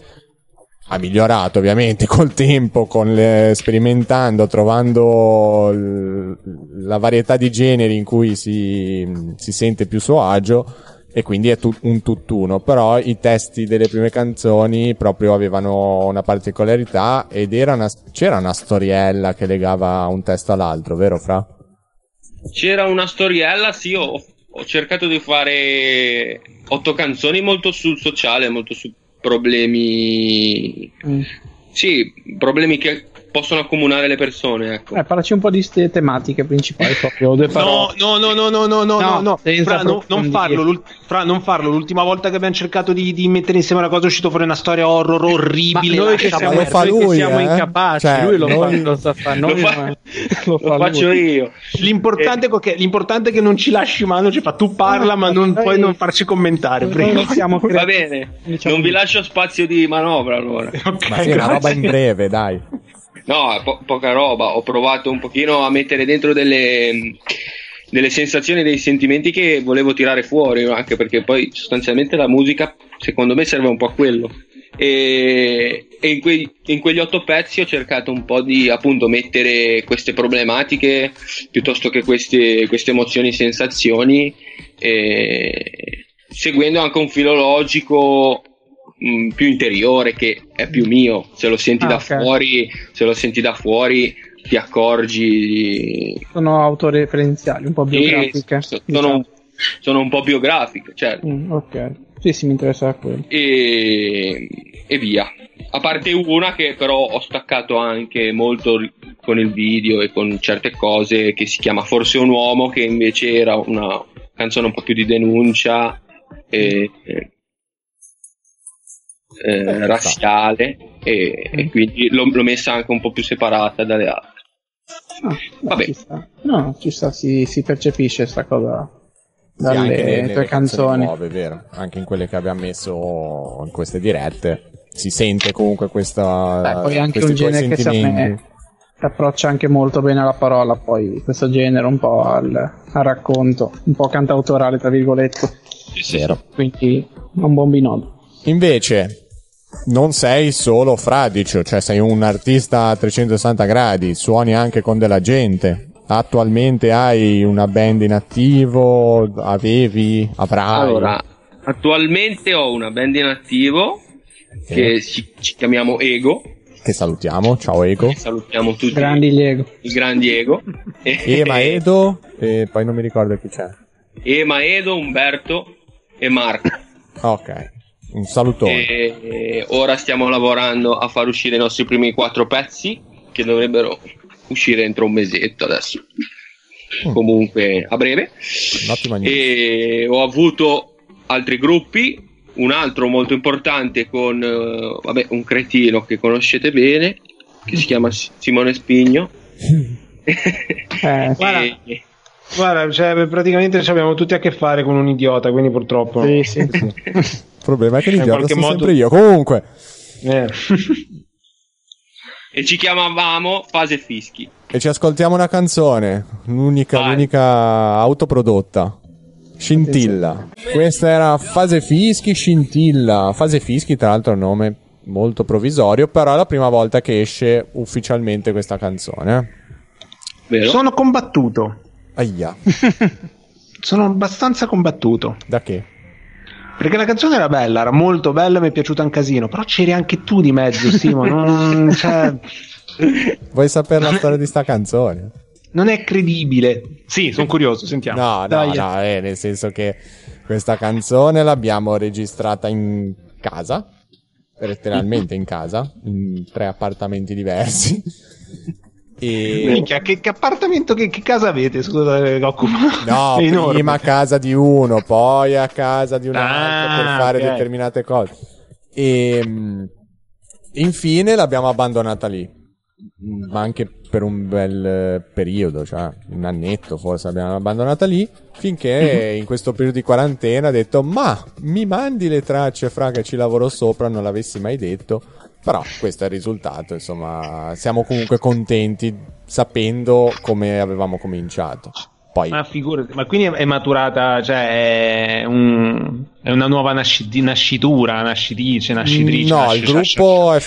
ha 0.88 0.98
migliorato 0.98 1.58
ovviamente 1.58 2.06
col 2.08 2.34
tempo 2.34 2.86
con 2.86 3.14
le, 3.14 3.52
sperimentando 3.54 4.46
trovando 4.46 5.70
l- 5.70 6.38
la 6.86 6.98
varietà 6.98 7.36
di 7.36 7.50
generi 7.50 7.96
in 7.96 8.04
cui 8.04 8.36
si, 8.36 9.06
si 9.36 9.52
sente 9.52 9.86
più 9.86 10.00
suo 10.00 10.22
agio 10.22 10.66
e 11.12 11.22
quindi 11.22 11.48
è 11.48 11.58
tu- 11.58 11.74
un 11.82 12.02
tutt'uno 12.02 12.60
però 12.60 12.98
i 12.98 13.18
testi 13.18 13.64
delle 13.64 13.88
prime 13.88 14.10
canzoni 14.10 14.94
proprio 14.94 15.34
avevano 15.34 16.06
una 16.06 16.22
particolarità 16.22 17.26
ed 17.30 17.52
era 17.52 17.74
una, 17.74 17.90
c'era 18.12 18.38
una 18.38 18.52
storiella 18.52 19.34
che 19.34 19.46
legava 19.46 20.06
un 20.06 20.22
testo 20.22 20.52
all'altro 20.52 20.96
vero 20.96 21.18
Fra? 21.18 21.46
C'era 22.52 22.84
una 22.84 23.06
storiella, 23.06 23.72
sì, 23.72 23.94
ho, 23.94 24.12
ho 24.12 24.64
cercato 24.64 25.06
di 25.06 25.18
fare 25.18 26.40
otto 26.68 26.94
canzoni 26.94 27.40
molto 27.40 27.72
sul 27.72 27.98
sociale, 27.98 28.48
molto 28.48 28.74
su 28.74 28.92
problemi. 29.20 30.90
Mm. 31.06 31.22
Sì, 31.72 32.12
problemi 32.38 32.78
che 32.78 33.06
possono 33.30 33.60
accomunare 33.60 34.08
le 34.08 34.16
persone, 34.16 34.74
ecco. 34.74 34.94
Eh, 34.96 35.04
parlaci 35.04 35.32
un 35.32 35.40
po' 35.40 35.50
di 35.50 35.62
ste 35.62 35.90
tematiche 35.90 36.44
principali, 36.44 36.94
proprio 37.00 37.34
due 37.34 37.46
No, 37.48 37.92
no, 37.96 38.16
no, 38.18 38.32
no, 38.32 38.48
no, 38.48 38.66
no, 38.66 38.84
no, 38.84 39.20
No, 39.20 39.36
Fra, 39.36 39.82
no, 39.82 40.02
non 40.08 40.30
farlo, 40.30 40.82
Fra, 41.06 41.24
non 41.24 41.40
farlo. 41.42 41.70
L'ultima 41.70 42.02
volta 42.02 42.30
che 42.30 42.36
abbiamo 42.36 42.54
cercato 42.54 42.92
di, 42.92 43.12
di 43.12 43.28
mettere 43.28 43.58
insieme 43.58 43.80
una 43.80 43.90
cosa 43.90 44.04
è 44.04 44.06
uscito 44.06 44.30
fuori 44.30 44.44
una 44.44 44.54
storia 44.54 44.88
horror 44.88 45.24
orribile. 45.24 45.96
Ma 45.98 46.04
noi 46.04 46.16
che 46.16 46.28
siamo, 46.28 46.54
lo 46.54 46.64
fa 46.64 46.84
noi 46.84 46.98
che 46.98 47.04
lui, 47.04 47.16
siamo 47.16 47.38
eh? 47.38 47.42
incapaci, 47.42 48.06
Cioè, 48.06 48.24
lui 48.24 48.38
lo, 48.38 48.48
noi- 48.48 48.76
fa, 48.76 48.82
lo 48.82 48.96
sa 48.96 49.12
fare, 49.14 49.38
noi 49.38 49.50
Lo 49.60 49.66
fa- 49.66 49.96
Lo, 50.44 50.58
fa 50.58 50.76
faccio 50.78 51.06
lui. 51.06 51.30
io. 51.32 51.52
L'importante, 51.80 52.46
è 52.46 52.58
che, 52.58 52.74
l'importante 52.76 53.30
è 53.30 53.32
che 53.32 53.40
non 53.40 53.56
ci 53.56 53.70
lasci 53.70 54.04
mano, 54.04 54.30
cioè 54.30 54.42
fa 54.42 54.52
tu 54.52 54.74
parla, 54.74 55.14
ma 55.16 55.30
non 55.30 55.50
noi- 55.50 55.62
puoi 55.62 55.78
non 55.78 55.94
farci 55.94 56.24
commentare. 56.24 56.86
Prego. 56.86 57.12
non 57.12 57.26
siamo 57.26 57.58
Va 57.68 57.84
bene, 57.84 58.38
Diciamo 58.44 58.76
non 58.76 58.84
vi 58.84 58.90
lascio 58.90 59.22
spazio 59.22 59.66
di 59.66 59.86
manovra 59.86 60.36
allora. 60.36 60.70
Ok, 60.84 61.08
ma 61.10 61.22
sì, 61.22 61.30
una 61.30 61.46
roba 61.46 61.70
in 61.70 61.80
breve 61.80 62.28
dai 62.28 62.60
No, 63.28 63.60
po- 63.62 63.80
poca 63.84 64.12
roba. 64.12 64.56
Ho 64.56 64.62
provato 64.62 65.10
un 65.10 65.18
pochino 65.18 65.64
a 65.64 65.70
mettere 65.70 66.06
dentro 66.06 66.32
delle, 66.32 67.16
delle 67.90 68.08
sensazioni, 68.08 68.62
dei 68.62 68.78
sentimenti 68.78 69.30
che 69.30 69.60
volevo 69.60 69.92
tirare 69.92 70.22
fuori, 70.22 70.64
anche 70.64 70.96
perché 70.96 71.22
poi 71.22 71.50
sostanzialmente 71.52 72.16
la 72.16 72.26
musica, 72.26 72.74
secondo 72.96 73.34
me, 73.34 73.44
serve 73.44 73.68
un 73.68 73.76
po' 73.76 73.86
a 73.86 73.92
quello. 73.92 74.30
E, 74.78 75.88
e 76.00 76.08
in, 76.08 76.20
quei- 76.20 76.50
in 76.66 76.80
quegli 76.80 77.00
otto 77.00 77.22
pezzi 77.22 77.60
ho 77.60 77.66
cercato 77.66 78.10
un 78.12 78.24
po' 78.24 78.40
di 78.40 78.70
appunto 78.70 79.08
mettere 79.08 79.84
queste 79.84 80.14
problematiche 80.14 81.12
piuttosto 81.50 81.90
che 81.90 82.02
queste, 82.04 82.66
queste 82.66 82.92
emozioni, 82.92 83.32
sensazioni, 83.32 84.34
e 84.78 86.06
seguendo 86.30 86.80
anche 86.80 86.98
un 86.98 87.08
filo 87.10 87.34
logico 87.34 88.42
mh, 88.98 89.28
più 89.30 89.46
interiore 89.46 90.14
che 90.14 90.42
è 90.54 90.68
più 90.68 90.86
mio. 90.86 91.28
Se 91.34 91.48
lo 91.48 91.56
senti 91.56 91.84
Ah, 91.84 91.88
da 91.88 91.94
ok. 91.96 92.02
fuori, 92.02 92.68
se 92.92 93.04
lo 93.04 93.14
senti 93.14 93.40
da 93.40 93.54
fuori, 93.54 94.14
ti 94.42 94.56
accorgi. 94.56 96.18
Sono 96.32 96.62
autoreferenziali, 96.62 97.66
un 97.66 97.72
po' 97.72 97.84
Sì, 97.86 97.98
biografiche. 97.98 98.60
so- 98.62 98.80
diciamo. 98.84 99.06
sono, 99.08 99.26
sono 99.80 100.00
un 100.00 100.08
po' 100.08 100.22
biografiche, 100.22 100.92
certo. 100.94 101.26
Mm, 101.26 101.50
ok, 101.52 101.90
sì, 102.20 102.32
sì, 102.32 102.46
mi 102.46 102.52
interessa 102.52 102.92
quello. 102.94 103.24
E, 103.28 104.48
e 104.86 104.98
via. 104.98 105.32
A 105.70 105.80
parte 105.80 106.12
una 106.12 106.54
che 106.54 106.74
però 106.78 106.96
ho 106.96 107.20
staccato 107.20 107.76
anche 107.76 108.32
molto 108.32 108.80
con 109.20 109.38
il 109.38 109.52
video 109.52 110.00
e 110.00 110.10
con 110.10 110.38
certe 110.40 110.70
cose 110.70 111.34
che 111.34 111.46
si 111.46 111.60
chiama 111.60 111.82
Forse 111.82 112.18
un 112.18 112.30
uomo, 112.30 112.68
che 112.68 112.82
invece 112.82 113.34
era 113.34 113.56
una 113.56 114.02
canzone 114.34 114.66
un 114.66 114.72
po' 114.72 114.82
più 114.82 114.94
di 114.94 115.04
denuncia 115.04 116.00
e, 116.48 116.90
e- 117.04 117.17
eh, 119.44 119.86
razziale 119.86 120.76
e, 121.02 121.50
e 121.52 121.70
quindi 121.70 122.08
l'ho, 122.10 122.24
l'ho 122.30 122.42
messa 122.42 122.72
anche 122.74 122.90
un 122.90 123.00
po' 123.00 123.12
più 123.12 123.22
separata 123.22 123.84
dalle 123.84 124.08
altre. 124.08 124.32
Ah, 125.22 125.36
Vabbè. 125.62 125.84
ci 125.84 125.92
sta. 125.94 126.28
No, 126.42 126.76
ci 126.78 126.90
sta, 126.90 127.10
si, 127.10 127.44
si 127.44 127.62
percepisce 127.62 128.26
sta 128.26 128.44
cosa 128.44 128.88
Sì, 129.56 129.62
dalle 129.64 129.88
nelle- 129.88 130.20
nelle 130.22 130.32
tue 130.32 130.44
canzoni. 130.44 131.04
nuove, 131.04 131.28
vero? 131.28 131.64
Anche 131.70 131.98
in 131.98 132.04
quelle 132.04 132.28
che 132.28 132.36
abbiamo 132.36 132.60
messo 132.60 133.62
in 133.64 133.70
queste 133.72 133.98
dirette 134.00 134.70
si 134.90 135.10
sente 135.10 135.52
comunque 135.52 135.88
questa 135.88 136.60
Beh, 136.62 136.80
poi 136.82 136.98
anche 136.98 137.22
un 137.24 137.34
genere 137.34 137.68
che 137.68 137.76
secondo 137.76 138.10
me 138.10 138.42
si 138.98 139.04
approccia 139.04 139.48
anche 139.48 139.68
molto 139.68 140.00
bene 140.02 140.20
alla 140.20 140.32
parola, 140.32 140.74
poi 140.74 141.20
questo 141.22 141.48
genere 141.50 141.86
un 141.86 141.98
po' 141.98 142.22
al, 142.22 142.52
al 142.92 143.04
racconto, 143.04 143.70
un 143.84 143.94
po' 143.94 144.08
cantautorale 144.08 144.76
tra 144.78 144.88
virgolette, 144.90 145.48
Vero. 146.12 146.42
quindi 146.52 147.06
un 147.34 147.54
buon 147.54 147.70
binodo. 147.70 148.14
Invece 148.44 149.27
non 149.86 150.12
sei 150.12 150.52
solo 150.52 150.96
fradicio, 150.96 151.62
cioè 151.62 151.80
sei 151.80 151.98
un 151.98 152.22
artista 152.22 152.88
a 152.88 152.96
360 152.96 153.64
gradi, 153.66 154.14
suoni 154.14 154.54
anche 154.54 154.80
con 154.80 154.98
della 154.98 155.20
gente. 155.20 155.88
Attualmente 156.06 156.90
hai 156.90 157.44
una 157.44 157.66
band 157.66 158.02
in 158.02 158.12
attivo, 158.12 159.24
avevi, 159.42 160.28
avrai. 160.36 160.80
Allora, 160.80 161.22
attualmente 161.64 162.54
ho 162.54 162.72
una 162.72 162.90
band 162.90 163.16
in 163.16 163.24
attivo 163.26 164.00
che 164.66 165.02
ci, 165.02 165.32
ci 165.38 165.54
chiamiamo 165.54 165.98
Ego. 165.98 166.42
che 166.82 166.92
salutiamo, 166.94 167.58
ciao 167.58 167.82
Ego. 167.82 168.10
Salutiamo 168.14 168.72
tutti 168.74 168.94
Grandi 168.94 169.30
Lego. 169.30 169.66
i 169.82 169.90
grandi 169.90 170.34
Ego. 170.34 170.62
Ema 171.02 171.60
Edo 171.60 172.20
e 172.38 172.66
poi 172.72 172.86
non 172.86 172.94
mi 172.94 173.02
ricordo 173.02 173.36
chi 173.36 173.48
c'è. 173.48 173.68
Ema 174.22 174.64
Edo, 174.64 174.96
Umberto 174.96 175.76
e 176.18 176.28
Marco. 176.30 176.70
Ok, 177.20 177.70
un 178.12 178.24
salutone. 178.24 178.86
E 178.86 179.64
ora 179.68 179.96
stiamo 179.96 180.28
lavorando 180.28 180.96
a 180.96 181.08
far 181.08 181.26
uscire 181.28 181.56
i 181.56 181.58
nostri 181.58 181.84
primi 181.84 182.12
quattro 182.12 182.46
pezzi 182.46 183.00
che 183.32 183.44
dovrebbero 183.44 184.00
uscire 184.48 184.84
entro 184.84 185.04
un 185.04 185.12
mesetto 185.12 185.64
adesso. 185.64 186.04
Mm. 187.06 187.12
Comunque 187.12 187.86
a 187.88 187.96
breve. 187.96 188.30
E 189.20 190.06
ho 190.08 190.22
avuto 190.22 190.94
altri 191.26 191.58
gruppi, 191.58 192.26
un 192.54 192.70
altro 192.72 193.08
molto 193.08 193.34
importante 193.34 194.08
con 194.08 194.42
eh, 194.42 194.98
vabbè, 195.02 195.26
un 195.30 195.44
cretino 195.44 196.04
che 196.04 196.18
conoscete 196.18 196.72
bene, 196.72 197.18
che 197.64 197.76
si 197.76 197.86
chiama 197.86 198.10
Simone 198.10 198.74
Spigno. 198.74 199.30
Eh, 200.28 201.32
Guarda. 201.36 201.60
E- 201.84 202.02
Guarda, 202.54 202.90
cioè, 202.90 203.26
praticamente 203.26 203.82
ci 203.82 203.90
abbiamo 203.90 204.14
tutti 204.14 204.34
a 204.34 204.38
che 204.38 204.50
fare 204.50 204.82
con 204.82 204.96
un 204.96 205.08
idiota, 205.08 205.50
quindi 205.50 205.70
purtroppo. 205.70 206.22
sì, 206.24 206.42
sì. 206.42 206.58
Il 206.58 206.94
problema 207.76 207.98
è 207.98 208.02
che 208.02 208.16
qualche 208.18 208.48
sono 208.54 208.60
modo- 208.60 208.78
sempre 208.78 208.92
io. 208.94 209.08
Comunque, 209.08 209.62
Eh. 210.22 210.48
e 212.52 212.64
ci 212.64 212.76
chiamavamo 212.76 213.64
Fase 213.70 213.98
Fischi. 213.98 214.48
e 214.66 214.80
ci 214.80 214.88
ascoltiamo 214.88 215.34
una 215.34 215.48
canzone, 215.48 216.24
l'unica, 216.46 217.06
l'unica 217.08 217.40
autoprodotta. 217.98 218.98
Scintilla. 219.56 220.48
Questa 220.72 221.08
era 221.08 221.36
Fase 221.36 221.80
Fischi, 221.80 222.32
Scintilla. 222.32 223.32
Fase 223.34 223.58
Fischi, 223.58 223.96
tra 223.96 224.10
l'altro, 224.10 224.32
è 224.32 224.34
un 224.34 224.40
nome 224.40 224.76
molto 225.04 225.42
provvisorio, 225.44 226.06
però 226.06 226.34
è 226.34 226.36
la 226.36 226.46
prima 226.46 226.68
volta 226.68 227.00
che 227.00 227.20
esce 227.20 227.66
ufficialmente 227.72 228.52
questa 228.52 228.78
canzone. 228.78 229.50
Vero? 230.46 230.70
Sono 230.70 230.92
combattuto. 230.92 231.80
Aia, 232.14 232.54
Sono 233.80 234.04
abbastanza 234.06 234.66
combattuto. 234.66 235.36
da 235.46 235.60
che? 235.60 235.84
Perché 236.78 236.96
la 236.96 237.04
canzone 237.04 237.34
era 237.34 237.48
bella, 237.48 237.80
era 237.80 237.90
molto 237.90 238.32
bella, 238.32 238.60
mi 238.60 238.68
è 238.68 238.72
piaciuta 238.72 239.02
un 239.02 239.10
casino. 239.10 239.48
Però 239.48 239.64
c'eri 239.64 239.92
anche 239.92 240.22
tu 240.22 240.40
di 240.40 240.52
mezzo, 240.52 240.90
Simo. 240.90 241.26
Non, 241.26 241.90
cioè, 241.92 242.34
Vuoi 243.52 243.68
sapere 243.68 244.04
la 244.04 244.14
storia 244.14 244.36
di 244.36 244.46
sta 244.46 244.62
canzone? 244.62 245.30
non 245.72 245.88
è 245.88 246.04
credibile. 246.04 247.02
Sì, 247.06 247.32
sono 247.32 247.46
curioso, 247.46 247.86
sentiamo. 247.86 248.20
No, 248.20 248.40
no, 248.40 248.46
Dai. 248.46 248.76
no, 248.76 249.02
eh, 249.02 249.20
nel 249.20 249.36
senso 249.36 249.70
che 249.70 249.96
questa 250.44 250.76
canzone 250.76 251.42
l'abbiamo 251.42 251.96
registrata 251.96 252.68
in 252.68 253.14
casa, 253.40 253.88
letteralmente 254.58 255.34
in 255.34 255.44
casa, 255.44 255.92
in 256.04 256.44
tre 256.50 256.66
appartamenti 256.66 257.34
diversi. 257.34 258.02
E 259.20 259.64
Minchia, 259.66 260.00
che, 260.00 260.20
che 260.20 260.28
appartamento, 260.28 260.94
che, 260.94 261.08
che 261.08 261.22
casa 261.22 261.48
avete? 261.48 261.82
Scusa, 261.82 262.20
che 262.22 262.42
occupa. 262.44 262.78
no, 263.06 263.38
enorme. 263.42 263.72
prima 263.74 263.92
a 263.94 263.98
casa 263.98 264.38
di 264.38 264.52
uno, 264.52 265.02
poi 265.02 265.56
a 265.56 265.66
casa 265.68 266.18
di 266.18 266.28
un 266.28 266.36
altro 266.36 266.56
Ah, 266.92 266.96
per 266.96 267.06
fare 267.20 267.38
ok. 267.38 267.44
determinate 267.50 268.04
cose. 268.04 268.32
E 268.94 269.42
mm, 269.44 269.84
infine 270.74 271.34
l'abbiamo 271.34 271.68
abbandonata 271.68 272.26
lì. 272.28 272.48
Mm, 273.24 273.50
Ma 273.50 273.60
anche 273.60 273.88
per 274.10 274.22
un 274.22 274.48
bel 274.48 274.84
eh, 274.86 275.20
periodo, 275.34 275.84
cioè 275.84 276.08
un 276.30 276.44
annetto 276.44 276.96
forse 276.96 277.26
l'abbiamo 277.28 277.54
abbandonata 277.56 278.06
lì. 278.06 278.28
Finché 278.52 279.36
in 279.38 279.44
questo 279.44 279.72
periodo 279.72 279.98
di 279.98 280.02
quarantena 280.02 280.68
ha 280.68 280.72
detto: 280.72 281.02
Ma 281.02 281.40
mi 281.60 281.86
mandi 281.86 282.28
le 282.28 282.42
tracce, 282.42 282.90
fra 282.90 283.10
che 283.12 283.22
ci 283.22 283.36
lavoro 283.36 283.68
sopra, 283.68 284.08
non 284.08 284.22
l'avessi 284.22 284.58
mai 284.60 284.76
detto. 284.76 285.22
Però 285.62 285.82
questo 285.98 286.22
è 286.24 286.26
il 286.26 286.32
risultato, 286.32 286.94
insomma, 286.94 287.72
siamo 287.74 288.04
comunque 288.04 288.38
contenti 288.38 289.14
sapendo 289.44 290.32
come 290.40 290.80
avevamo 290.80 291.18
cominciato. 291.18 291.90
Poi 292.32 292.50
Ma 292.50 292.62
figurati, 292.62 293.12
ma 293.14 293.24
quindi 293.24 293.46
è 293.56 293.64
maturata, 293.64 294.40
cioè 294.42 295.40
è, 295.40 295.44
un- 295.44 296.24
è 296.42 296.50
una 296.52 296.68
nuova 296.68 296.92
nasciti- 296.92 297.40
nascitura, 297.40 298.22
nascitrice, 298.22 298.92
nascitrice. 298.92 299.52
No, 299.52 299.60
nasce- 299.60 299.76
il 299.78 299.84
gruppo 299.84 300.52
è, 300.54 300.62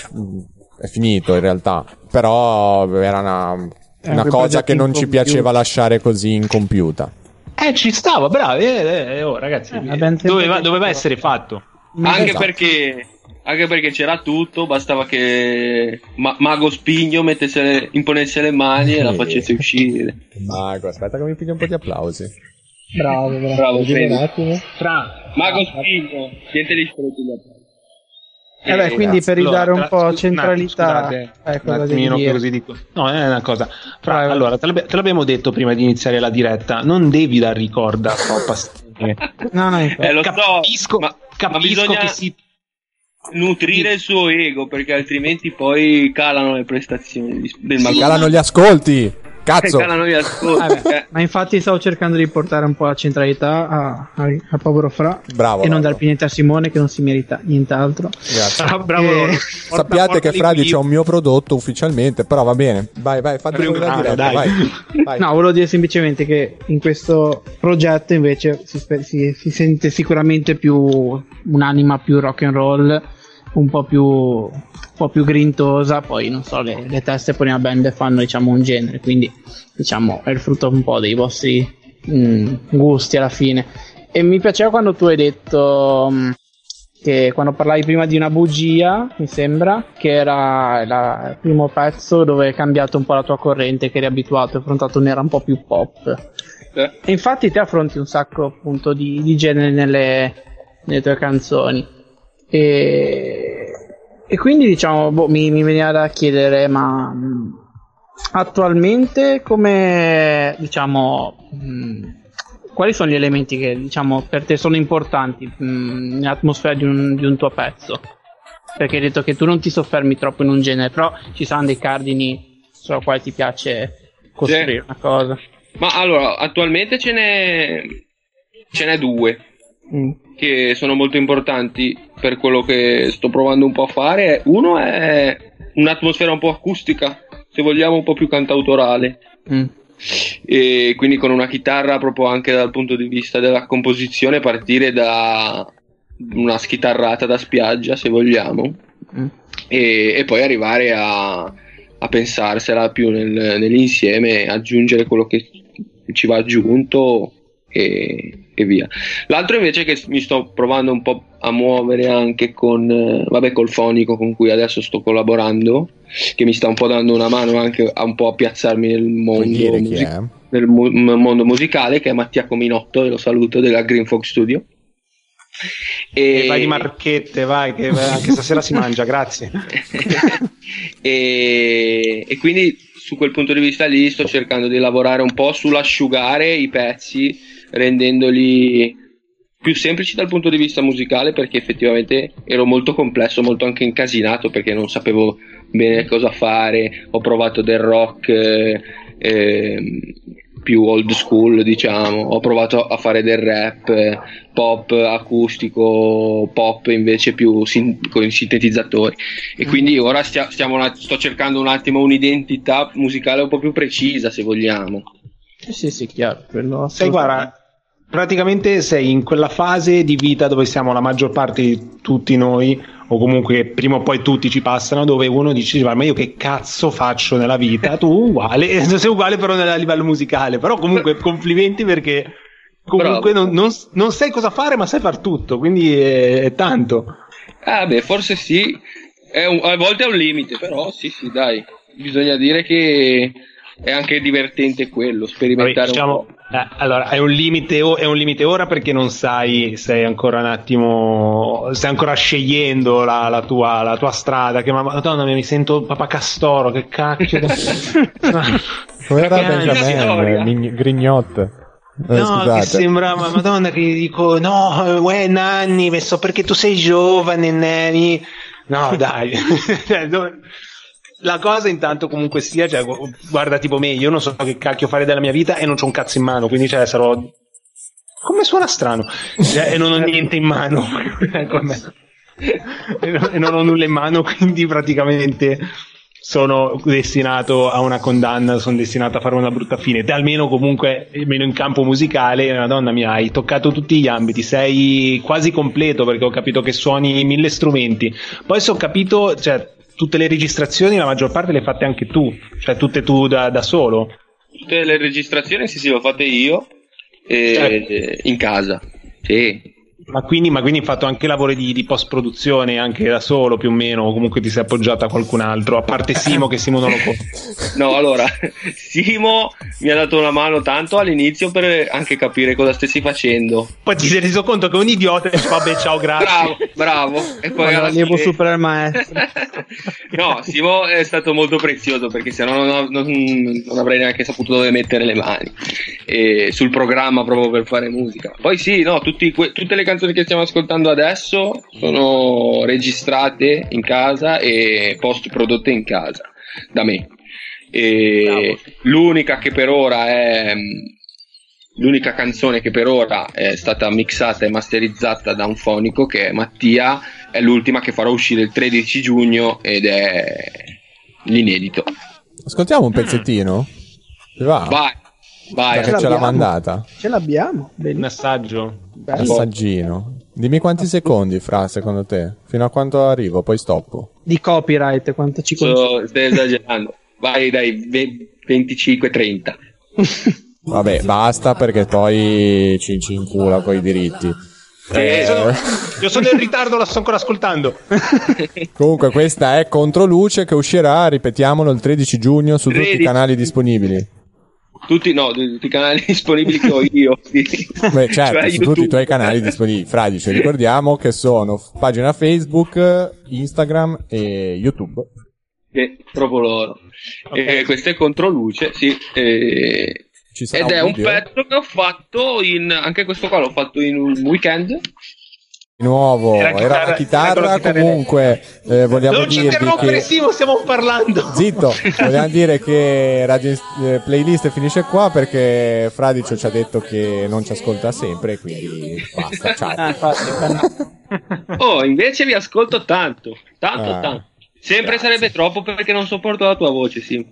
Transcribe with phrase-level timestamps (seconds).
[0.81, 6.01] è finito in realtà, però era una, una un cosa che non ci piaceva lasciare
[6.01, 7.09] così incompiuta.
[7.55, 11.61] Eh, ci stava, bravi, eh, eh, oh, ragazzi, Eh, doveva, doveva essere fatto.
[12.01, 12.39] Anche Esatto.
[12.39, 13.05] perché
[13.43, 19.03] anche perché c'era tutto, bastava che Ma- Mago Spigno mettesse le- imponesse le mani e
[19.03, 20.15] la facesse uscire.
[20.45, 22.25] Mago, aspetta che mi piglio un po' di applausi.
[22.97, 23.55] Bravo, bravo.
[23.55, 24.05] Bravo, Fede.
[24.15, 24.55] un attimo.
[24.77, 27.49] Fra, Mago Spigno, niente di sprechi
[28.63, 32.15] Eh beh, quindi per Allora, ridare un tra- po' scu- centralità, scusate, eh, un attimino
[32.15, 32.31] dire?
[32.31, 32.75] così dico.
[32.93, 33.67] No, è una cosa.
[34.01, 34.35] Fra, Vai, vai.
[34.35, 38.13] allora, te, l'abbi- te l'abbiamo detto prima di iniziare la diretta, non devi dar ricorda
[38.13, 38.55] troppa.
[39.53, 39.79] No, no.
[39.79, 42.35] Eh, lo capisco, so, ma, ma capisco bisogna che si
[43.33, 49.13] nutrire il suo ego perché altrimenti poi calano le prestazioni del Mago Calano gli ascolti!
[49.43, 49.77] Cazzo!
[49.79, 50.19] Vabbè,
[50.85, 54.89] Eh, ma infatti stavo cercando di portare un po' la centralità a- a- al povero
[54.89, 55.63] Fra Bravo.
[55.63, 58.09] e non dar più niente a Simone che non si merita nient'altro.
[58.09, 58.63] Grazie.
[58.65, 59.07] Ah, bravo.
[59.07, 59.25] Eh, Loro.
[59.31, 60.69] Porta- Sappiate che portali Fradi qui.
[60.69, 62.87] c'è un mio prodotto ufficialmente, però va bene.
[62.99, 64.33] Vai, vai, fate un diretta, dai.
[64.33, 64.49] vai.
[65.03, 65.19] vai.
[65.19, 71.21] No, volevo dire semplicemente che in questo progetto invece si, si- si sente sicuramente più
[71.45, 73.01] un'anima più rock and roll,
[73.53, 74.51] un po' più, un
[74.95, 76.01] po' più grintosa.
[76.01, 79.31] Poi non so, le, le teste poi nella band fanno diciamo un genere, quindi
[79.75, 81.67] diciamo è il frutto un po' dei vostri
[82.09, 83.65] mm, gusti alla fine.
[84.11, 86.31] E mi piaceva quando tu hai detto mm,
[87.01, 92.23] che quando parlavi prima di una bugia, mi sembra, che era la- il primo pezzo
[92.23, 95.27] dove è cambiato un po' la tua corrente, che eri abituato, hai affrontato un'era un
[95.29, 96.07] po' più pop.
[96.73, 96.91] eh.
[97.03, 100.33] E infatti te affronti un sacco appunto di, di genere nelle,
[100.85, 101.85] nelle tue canzoni.
[102.51, 103.71] E,
[104.27, 107.53] e quindi diciamo, boh, mi, mi veniva da chiedere, ma mh,
[108.33, 111.49] attualmente come diciamo...
[111.51, 112.19] mh,
[112.73, 117.25] quali sono gli elementi che diciamo per te sono importanti mh, nell'atmosfera di un, di
[117.25, 117.99] un tuo pezzo?
[118.77, 121.67] Perché hai detto che tu non ti soffermi troppo in un genere, però ci saranno
[121.67, 125.37] dei cardini sulla quale ti piace costruire una cosa.
[125.79, 127.83] Ma allora, attualmente ce n'è
[128.71, 129.37] ce n'è due
[129.93, 130.11] Mm.
[130.35, 134.41] Che sono molto importanti per quello che sto provando un po' a fare.
[134.45, 135.37] Uno è
[135.75, 139.19] un'atmosfera un po' acustica, se vogliamo un po' più cantautorale.
[139.51, 139.63] Mm.
[140.45, 145.67] e quindi con una chitarra proprio anche dal punto di vista della composizione partire da
[146.33, 148.73] una schitarrata da spiaggia se vogliamo
[149.17, 149.25] Mm.
[149.67, 155.49] e, e poi arrivare a, a pensarsela più nel- nell'insieme aggiungere quello che
[156.13, 157.33] ci va aggiunto
[157.71, 158.87] e, e via.
[159.27, 163.69] L'altro invece che mi sto provando un po' a muovere anche con eh, vabbè col
[163.69, 165.89] fonico con cui adesso sto collaborando
[166.35, 169.03] che mi sta un po' dando una mano anche a un po' a piazzarmi nel
[169.03, 174.05] mondo music- nel mu- mondo musicale che è Mattia Cominotto e lo saluto della Green
[174.05, 174.65] Fox Studio.
[176.13, 179.51] E vai di marchette, vai, che anche stasera si mangia, grazie.
[181.01, 185.53] e, e quindi su quel punto di vista lì sto cercando di lavorare un po'
[185.53, 187.37] sull'asciugare i pezzi
[187.71, 188.95] rendendoli
[189.61, 194.49] più semplici dal punto di vista musicale perché effettivamente ero molto complesso, molto anche incasinato
[194.49, 195.37] perché non sapevo
[195.69, 198.81] bene cosa fare, ho provato del rock eh,
[199.19, 199.99] ehm,
[200.63, 207.65] più old school diciamo, ho provato a fare del rap, pop acustico, pop invece più
[207.65, 209.15] sin- con i sintetizzatori
[209.55, 214.29] e quindi ora stia- att- sto cercando un attimo un'identità musicale un po' più precisa
[214.29, 215.03] se vogliamo.
[215.57, 216.45] Sì, sì, sì, chiaro.
[216.49, 217.60] Quello Sai, guarda,
[218.11, 222.79] praticamente sei in quella fase di vita dove siamo la maggior parte di tutti noi,
[223.07, 226.91] o comunque prima o poi tutti ci passano, dove uno dice, ma io che cazzo
[226.91, 227.97] faccio nella vita?
[227.97, 232.33] Tu uguale, sei uguale però a livello musicale, però comunque complimenti perché
[232.83, 237.05] comunque non, non- non sai cosa fare, ma sai far tutto, quindi è, è tanto.
[237.63, 238.77] Ah, beh, forse sì,
[239.31, 241.63] È un- a volte è un limite, però sì, sì, dai,
[241.95, 243.31] bisogna dire che
[243.81, 246.40] è anche divertente quello, sperimentare Vabbè, diciamo, un po'.
[246.51, 250.47] Eh, allora, è un, limite, è un limite ora perché non sai, sei ancora un
[250.47, 255.43] attimo, stai ancora scegliendo la, la tua, la tua strada, che ma- madonna mia, mi
[255.43, 257.39] sento papà Castoro, che cacchio.
[259.07, 259.37] Come era.
[259.41, 260.43] Benjamin, storia.
[260.43, 261.37] Mign- Grignot?
[261.37, 261.49] Eh,
[262.17, 262.59] no, scusate.
[262.59, 268.21] che sembra, ma madonna, che dico, no, uè, Nanni, perché tu sei giovane, Nanni.
[268.67, 269.31] No, dai.
[271.21, 274.87] La cosa intanto comunque sia, cioè, gu- guarda tipo me, io non so che cacchio
[274.87, 277.21] fare della mia vita e non c'ho un cazzo in mano, quindi cioè sarò...
[278.23, 279.05] Come suona strano?
[279.41, 280.85] Cioè, e non ho niente in mano.
[282.43, 285.59] E e non ho nulla in mano, quindi praticamente
[286.23, 290.03] sono destinato a una condanna, sono destinato a fare una brutta fine.
[290.03, 295.19] Te almeno comunque, almeno in campo musicale, madonna mia, hai toccato tutti gli ambiti, sei
[295.23, 298.13] quasi completo perché ho capito che suoni mille strumenti.
[298.45, 302.07] Poi se ho capito, cioè, tutte le registrazioni, la maggior parte le hai fatte anche
[302.07, 304.07] tu, cioè tutte tu da, da solo.
[304.51, 306.67] Tutte le registrazioni sì, sì, le ho fatte io
[307.27, 308.27] eh, Certo.
[308.27, 308.81] in casa.
[309.21, 309.79] Sì.
[310.11, 313.69] Ma quindi, ma quindi hai fatto anche lavori di, di post-produzione anche da solo più
[313.69, 316.79] o meno, o comunque ti sei appoggiato a qualcun altro, a parte Simo che Simo
[316.79, 317.13] non lo può.
[317.75, 318.25] No, allora,
[318.75, 323.67] Simo mi ha dato una mano tanto all'inizio per anche capire cosa stessi facendo.
[323.81, 326.25] Poi ti sei reso conto che è un idiota e vabbè ciao grazie.
[326.25, 327.23] Bravo, bravo.
[327.39, 329.13] E poi alla fine- super maestro.
[330.11, 333.05] no, Simo è stato molto prezioso perché sennò non, non,
[333.65, 335.51] non avrei neanche saputo dove mettere le mani
[336.05, 338.33] eh, sul programma proprio per fare musica.
[338.39, 343.81] Poi sì, no, tutti que- tutte le canzoni che stiamo ascoltando adesso sono registrate in
[343.81, 346.23] casa e post prodotte in casa
[346.71, 347.07] da me.
[347.69, 350.53] E l'unica che per ora è
[351.75, 356.31] l'unica canzone che per ora è stata mixata e masterizzata da un fonico che è
[356.31, 356.99] Mattia
[357.31, 360.35] è l'ultima che farò uscire il 13 giugno ed è
[361.25, 361.85] l'inedito
[362.45, 363.67] Ascoltiamo un pezzettino?
[364.35, 364.67] Ti va?
[364.69, 365.00] vai
[365.53, 366.85] vai che ce l'ha mandata.
[366.97, 367.59] Ce l'abbiamo.
[367.59, 368.05] Un Benissimo.
[368.07, 368.77] assaggio.
[368.93, 369.21] Bello.
[369.21, 370.15] Assaggino.
[370.33, 372.35] Dimmi quanti secondi, Fra, secondo te?
[372.45, 374.11] Fino a quanto arrivo, poi stoppo.
[374.23, 375.55] Di copyright, quanto ci?
[375.55, 377.87] So- stai esagerando vai dai
[378.47, 379.55] 25-30
[380.63, 384.29] Vabbè, basta perché poi ci, ci incula con i diritti.
[384.93, 385.53] Eh, sono-
[386.01, 387.77] io sono in ritardo, la sto ancora ascoltando.
[388.73, 393.03] Comunque, questa è Controluce che uscirà, ripetiamolo, il 13 giugno su tutti i 13.
[393.03, 394.07] canali disponibili.
[394.87, 397.19] Tutti no tutti i canali disponibili che ho io.
[397.31, 399.85] Beh, certo, Cioè, su tutti i tuoi canali disponibili.
[399.85, 405.07] Fradice, ricordiamo che sono f- pagina Facebook, Instagram e YouTube.
[405.73, 406.79] Sì, proprio loro
[407.33, 411.61] Eh, questo è Controluce sì eh, Ci sarà ed è un video pezzo che ho
[411.61, 414.77] fatto in anche questo qua l'ho fatto in un weekend
[415.81, 416.35] nuovo.
[416.35, 416.51] Era
[416.85, 420.01] la chitarra, era chitarra comunque eh, vogliamo non ci interrompere, che...
[420.01, 421.31] Simo, stiamo parlando.
[421.35, 423.51] Zitto, vogliamo dire che Radio
[423.83, 429.01] eh, Playlist finisce qua perché Fradicio ci ha detto che non ci ascolta sempre, quindi
[429.15, 429.73] basta, ciao.
[429.75, 430.59] Ah.
[431.57, 434.25] Oh, invece vi ascolto tanto, tanto, Ah, tanto.
[434.61, 437.25] Sempre sarebbe troppo perché non sopporto la tua voce, sì.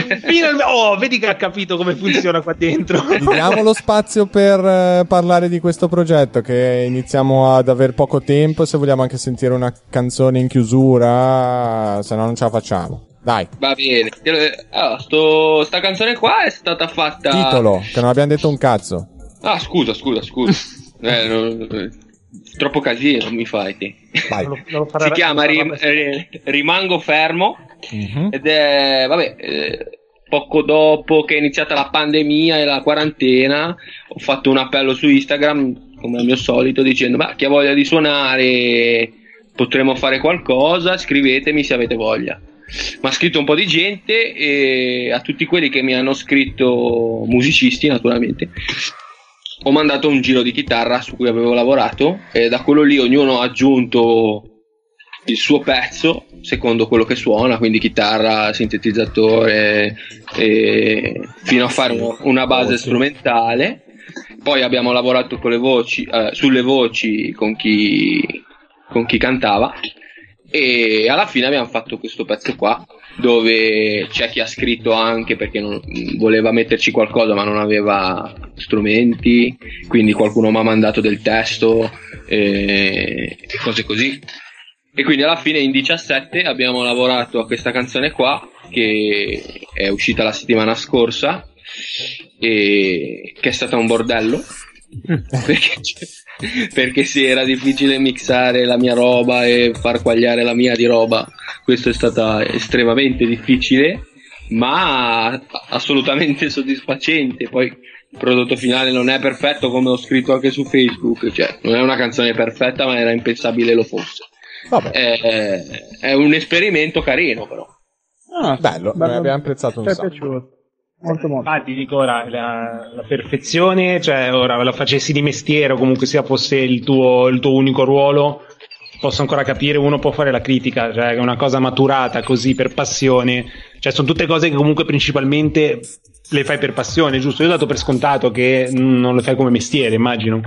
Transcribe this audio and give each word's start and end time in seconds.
Finalmente- 0.00 0.64
Oh, 0.64 0.96
vedi 0.96 1.18
che 1.18 1.26
ha 1.28 1.34
capito 1.36 1.76
come 1.76 1.94
funziona 1.94 2.40
qua 2.40 2.52
dentro. 2.52 3.02
Gli 3.08 3.24
diamo 3.32 3.62
lo 3.62 3.72
spazio 3.74 4.26
per 4.26 4.58
eh, 4.64 5.04
parlare 5.06 5.48
di 5.48 5.60
questo 5.60 5.88
progetto 5.88 6.40
che 6.40 6.84
iniziamo 6.86 7.54
ad 7.54 7.68
aver 7.68 7.94
poco 7.94 8.20
tempo, 8.22 8.64
se 8.64 8.76
vogliamo 8.78 9.02
anche 9.02 9.16
sentire 9.18 9.54
una 9.54 9.72
canzone 9.90 10.38
in 10.38 10.48
chiusura, 10.48 12.00
se 12.02 12.14
no 12.14 12.24
non 12.24 12.34
ce 12.34 12.44
la 12.44 12.50
facciamo. 12.50 13.06
Dai, 13.22 13.46
Va 13.58 13.74
bene. 13.74 14.10
Allora, 14.70 14.98
sto, 14.98 15.64
sta 15.64 15.80
canzone 15.80 16.14
qua 16.16 16.44
è 16.44 16.50
stata 16.50 16.88
fatta. 16.88 17.30
titolo, 17.30 17.82
che 17.92 18.00
non 18.00 18.08
abbiamo 18.08 18.28
detto 18.28 18.48
un 18.48 18.56
cazzo. 18.58 19.08
Ah, 19.42 19.58
scusa, 19.58 19.92
scusa, 19.94 20.22
scusa. 20.22 20.52
Eh, 21.00 21.26
non- 21.28 21.68
eh, 21.70 21.90
troppo 22.56 22.80
casino 22.80 23.30
mi 23.30 23.44
fai. 23.44 23.76
te. 23.76 23.94
Vai. 24.30 24.44
Non 24.46 24.52
lo- 24.56 24.62
non 24.68 24.80
lo 24.80 24.86
farà- 24.86 25.04
Si 25.06 25.10
chiama 25.12 25.44
non 25.44 25.54
lo 25.54 25.62
Rim- 25.62 25.76
eh, 25.80 26.28
Rimango 26.44 26.98
fermo. 26.98 27.56
Mhm. 27.90 28.28
Ed 28.32 28.46
è, 28.46 29.06
vabbè, 29.08 29.36
eh, 29.38 29.98
poco 30.28 30.62
dopo 30.62 31.24
che 31.24 31.34
è 31.34 31.38
iniziata 31.38 31.74
la 31.74 31.88
pandemia 31.90 32.58
e 32.58 32.64
la 32.64 32.82
quarantena, 32.82 33.74
ho 34.08 34.18
fatto 34.18 34.50
un 34.50 34.58
appello 34.58 34.94
su 34.94 35.08
Instagram, 35.08 35.96
come 36.00 36.18
al 36.18 36.24
mio 36.24 36.36
solito, 36.36 36.82
dicendo: 36.82 37.16
Ma 37.16 37.34
chi 37.34 37.44
ha 37.44 37.48
voglia 37.48 37.74
di 37.74 37.84
suonare, 37.84 39.10
potremmo 39.54 39.94
fare 39.94 40.18
qualcosa, 40.20 40.96
scrivetemi 40.96 41.64
se 41.64 41.74
avete 41.74 41.94
voglia. 41.94 42.40
Mi 42.68 43.08
ha 43.08 43.10
scritto 43.10 43.38
un 43.38 43.46
po' 43.46 43.54
di 43.54 43.66
gente 43.66 44.34
e 44.34 45.10
a 45.10 45.20
tutti 45.20 45.46
quelli 45.46 45.70
che 45.70 45.82
mi 45.82 45.94
hanno 45.94 46.12
scritto, 46.12 47.24
musicisti 47.26 47.88
naturalmente, 47.88 48.50
ho 49.62 49.72
mandato 49.72 50.08
un 50.08 50.20
giro 50.20 50.42
di 50.42 50.52
chitarra 50.52 51.00
su 51.00 51.16
cui 51.16 51.28
avevo 51.28 51.54
lavorato 51.54 52.20
e 52.30 52.48
da 52.48 52.62
quello 52.62 52.82
lì 52.82 52.98
ognuno 52.98 53.40
ha 53.40 53.44
aggiunto 53.44 54.57
il 55.28 55.36
suo 55.36 55.60
pezzo 55.60 56.26
secondo 56.40 56.88
quello 56.88 57.04
che 57.04 57.14
suona, 57.14 57.58
quindi 57.58 57.78
chitarra, 57.78 58.52
sintetizzatore, 58.52 59.96
fino 61.42 61.64
a 61.64 61.68
fare 61.68 62.16
una, 62.22 62.46
base 62.46 62.78
strumentale. 62.78 63.82
Poi 64.42 64.62
abbiamo 64.62 64.92
lavorato 64.92 65.38
con 65.38 65.50
le 65.50 65.58
voci, 65.58 66.04
eh, 66.04 66.30
sulle 66.32 66.62
voci 66.62 67.32
con 67.32 67.56
chi, 67.56 68.24
con 68.88 69.04
chi 69.04 69.18
cantava. 69.18 69.74
E 70.50 71.06
alla 71.10 71.26
fine 71.26 71.46
abbiamo 71.46 71.66
fatto 71.66 71.98
questo 71.98 72.24
pezzo 72.24 72.56
qua 72.56 72.82
dove 73.18 74.06
c'è 74.08 74.30
chi 74.30 74.40
ha 74.40 74.46
scritto 74.46 74.92
anche 74.92 75.36
perché 75.36 75.60
non- 75.60 75.82
voleva 76.16 76.52
metterci 76.52 76.90
qualcosa 76.90 77.34
ma 77.34 77.44
non 77.44 77.58
aveva 77.58 78.34
strumenti. 78.54 79.58
Quindi 79.88 80.12
qualcuno 80.12 80.50
mi 80.50 80.56
ha 80.56 80.62
mandato 80.62 81.02
del 81.02 81.20
testo 81.20 81.90
e 82.26 83.36
cose 83.62 83.84
così 83.84 84.18
e 84.98 85.04
quindi 85.04 85.22
alla 85.22 85.36
fine 85.36 85.60
in 85.60 85.70
17 85.70 86.40
abbiamo 86.40 86.82
lavorato 86.82 87.38
a 87.38 87.46
questa 87.46 87.70
canzone 87.70 88.10
qua 88.10 88.44
che 88.68 89.60
è 89.72 89.86
uscita 89.86 90.24
la 90.24 90.32
settimana 90.32 90.74
scorsa 90.74 91.48
e 92.36 93.32
che 93.40 93.48
è 93.48 93.52
stata 93.52 93.76
un 93.76 93.86
bordello. 93.86 94.42
Perché, 95.46 95.80
perché 96.72 97.04
sì 97.04 97.24
era 97.24 97.44
difficile 97.44 97.98
mixare 97.98 98.64
la 98.64 98.78
mia 98.78 98.94
roba 98.94 99.44
e 99.44 99.72
far 99.78 100.02
quagliare 100.02 100.42
la 100.42 100.54
mia 100.54 100.74
di 100.74 100.86
roba. 100.86 101.28
Questo 101.62 101.90
è 101.90 101.92
stato 101.92 102.38
estremamente 102.40 103.24
difficile 103.26 104.08
ma 104.48 105.40
assolutamente 105.68 106.48
soddisfacente. 106.50 107.48
Poi 107.48 107.66
il 107.66 108.18
prodotto 108.18 108.56
finale 108.56 108.90
non 108.90 109.10
è 109.10 109.20
perfetto 109.20 109.70
come 109.70 109.90
ho 109.90 109.96
scritto 109.96 110.32
anche 110.32 110.50
su 110.50 110.64
Facebook. 110.64 111.30
Cioè 111.30 111.58
non 111.62 111.76
è 111.76 111.80
una 111.80 111.96
canzone 111.96 112.32
perfetta 112.34 112.84
ma 112.84 112.98
era 112.98 113.12
impensabile 113.12 113.74
lo 113.74 113.84
fosse 113.84 114.24
Vabbè, 114.68 114.90
è, 114.90 115.64
è 116.00 116.12
un 116.12 116.32
esperimento 116.34 117.00
carino 117.02 117.46
però 117.46 117.66
Ah, 118.40 118.56
bello, 118.60 118.92
bello. 118.94 119.12
mi 119.12 119.18
abbiamo 119.18 119.38
apprezzato 119.38 119.80
un 119.80 119.88
sacco. 119.88 120.08
piaciuto. 120.08 120.48
Molto, 121.00 121.28
molto. 121.28 121.48
Infatti, 121.50 121.74
dico 121.74 121.96
ora, 121.96 122.28
la, 122.28 122.90
la 122.94 123.02
perfezione, 123.06 124.00
cioè 124.00 124.32
ora 124.34 124.62
la 124.62 124.72
facessi 124.72 125.12
di 125.12 125.22
mestiere 125.22 125.72
o 125.72 125.76
comunque 125.76 126.06
sia 126.06 126.22
fosse 126.22 126.56
il 126.56 126.82
tuo, 126.84 127.28
il 127.28 127.40
tuo 127.40 127.54
unico 127.54 127.84
ruolo, 127.84 128.42
posso 129.00 129.22
ancora 129.22 129.44
capire, 129.44 129.78
uno 129.78 129.98
può 129.98 130.10
fare 130.10 130.30
la 130.30 130.40
critica, 130.40 130.92
cioè 130.92 131.14
è 131.14 131.18
una 131.18 131.36
cosa 131.36 131.58
maturata 131.60 132.22
così 132.22 132.54
per 132.54 132.74
passione, 132.74 133.44
cioè 133.78 133.92
sono 133.92 134.06
tutte 134.08 134.26
cose 134.26 134.50
che 134.50 134.56
comunque 134.56 134.84
principalmente 134.84 135.80
le 136.30 136.44
fai 136.44 136.58
per 136.58 136.72
passione, 136.74 137.18
giusto? 137.20 137.42
Io 137.42 137.48
ho 137.48 137.52
dato 137.52 137.66
per 137.66 137.78
scontato 137.78 138.30
che 138.30 138.68
non 138.72 139.14
lo 139.14 139.22
fai 139.22 139.36
come 139.36 139.50
mestiere, 139.50 139.94
immagino. 139.94 140.40